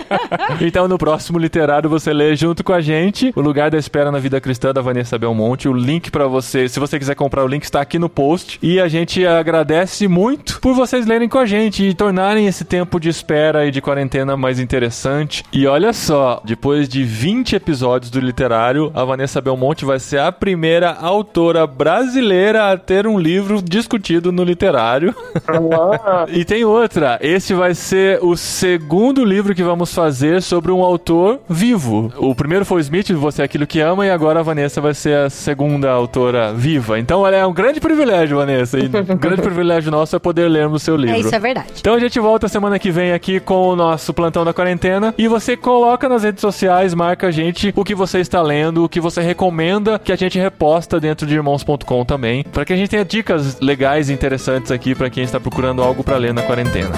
então 0.60 0.88
no 0.88 0.98
próximo 0.98 1.38
literário 1.38 1.88
você 1.88 2.12
lê 2.12 2.34
junto 2.36 2.62
com 2.64 2.72
a 2.72 2.80
gente 2.80 3.32
O 3.36 3.40
Lugar 3.40 3.70
da 3.70 3.78
Espera 3.78 4.10
na 4.10 4.18
Vida 4.18 4.40
Cristã 4.40 4.72
da 4.72 4.80
Vanessa 4.80 5.18
Belmonte. 5.18 5.68
O 5.68 5.72
link 5.72 6.10
pra 6.10 6.26
você, 6.26 6.68
se 6.68 6.80
você 6.80 6.98
quiser 6.98 7.14
comprar 7.14 7.44
o 7.44 7.48
link 7.48 7.64
está 7.64 7.80
aqui 7.80 7.98
no 7.98 8.08
post. 8.08 8.58
E 8.62 8.80
a 8.80 8.88
gente 8.88 9.24
agradece 9.28 10.08
muito 10.08 10.60
por 10.60 10.74
vocês 10.74 11.06
lerem 11.06 11.28
com 11.28 11.38
a 11.38 11.46
gente 11.46 11.84
e 11.84 11.94
tornarem 11.94 12.46
esse 12.46 12.64
tempo 12.64 12.98
de 12.98 13.08
espera 13.08 13.66
e 13.66 13.70
de 13.70 13.80
quarentena 13.80 14.36
mais 14.36 14.58
interessante. 14.58 15.44
E 15.52 15.66
olha 15.66 15.92
só, 15.92 16.40
depois 16.44 16.88
de 16.88 17.04
20 17.04 17.56
episódios 17.56 18.10
do 18.10 18.20
literário, 18.20 18.90
a 18.94 19.04
Vanessa 19.04 19.40
Belmonte 19.40 19.84
vai 19.84 19.98
ser 19.98 20.20
a 20.20 20.32
primeira 20.32 20.92
autora 20.92 21.66
brasileira 21.66 22.72
a 22.72 22.76
ter 22.76 23.06
um 23.06 23.18
livro 23.18 23.62
discutido 23.62 24.32
no 24.32 24.44
literário. 24.44 25.14
E 26.28 26.44
tem 26.44 26.64
outra. 26.64 27.18
Esse 27.20 27.54
vai 27.54 27.74
ser 27.74 28.18
o 28.22 28.36
segundo 28.36 29.24
livro 29.24 29.54
que 29.54 29.62
vamos 29.62 29.94
fazer 29.94 30.42
sobre 30.42 30.70
um 30.72 30.82
autor 30.82 31.40
vivo. 31.48 32.12
O 32.16 32.34
primeiro 32.34 32.64
foi 32.64 32.78
o 32.78 32.80
Smith, 32.80 33.10
Você 33.12 33.42
é 33.42 33.44
Aquilo 33.44 33.66
que 33.66 33.80
Ama, 33.80 34.06
e 34.06 34.10
agora 34.10 34.40
a 34.40 34.42
Vanessa 34.42 34.80
vai 34.80 34.94
ser 34.94 35.16
a 35.16 35.30
segunda 35.30 35.90
autora 35.90 36.52
viva. 36.52 36.98
Então, 36.98 37.20
olha, 37.20 37.36
é 37.36 37.46
um 37.46 37.52
grande 37.52 37.80
privilégio, 37.80 38.36
Vanessa. 38.36 38.78
E 38.78 38.88
grande 39.18 39.42
privilégio 39.42 39.90
nosso 39.90 40.16
é 40.16 40.18
poder 40.18 40.48
lermos 40.48 40.82
o 40.82 40.84
seu 40.84 40.96
livro. 40.96 41.16
É, 41.16 41.20
isso 41.20 41.34
é 41.34 41.38
verdade. 41.38 41.72
Então 41.78 41.94
a 41.94 41.98
gente 41.98 42.18
volta 42.18 42.48
semana 42.48 42.78
que 42.78 42.90
vem 42.90 43.12
aqui 43.12 43.40
com 43.40 43.68
o 43.68 43.76
nosso 43.76 44.12
plantão 44.12 44.44
da 44.44 44.52
quarentena 44.52 45.14
e 45.16 45.28
você 45.28 45.56
coloca 45.56 46.08
nas 46.08 46.22
redes 46.22 46.40
sociais, 46.40 46.94
marca 46.94 47.28
a 47.28 47.30
gente 47.30 47.72
o 47.76 47.84
que 47.84 47.94
você 47.94 48.20
está 48.20 48.40
lendo, 48.42 48.84
o 48.84 48.88
que 48.88 49.00
você 49.00 49.20
recomenda 49.20 49.98
que 49.98 50.12
a 50.12 50.16
gente 50.16 50.38
reposta 50.38 51.00
dentro 51.00 51.26
de 51.26 51.34
irmãos.com 51.34 52.04
também, 52.04 52.44
para 52.44 52.64
que 52.64 52.72
a 52.72 52.76
gente 52.76 52.90
tenha 52.90 53.04
dicas 53.04 53.60
legais 53.60 54.10
e 54.10 54.12
interessantes 54.12 54.70
aqui 54.70 54.94
para 54.94 55.10
quem 55.10 55.24
está 55.24 55.38
procurando 55.40 55.82
algo 55.82 56.02
para 56.02 56.16
ler 56.16 56.32
na 56.32 56.42
quarentena. 56.42 56.92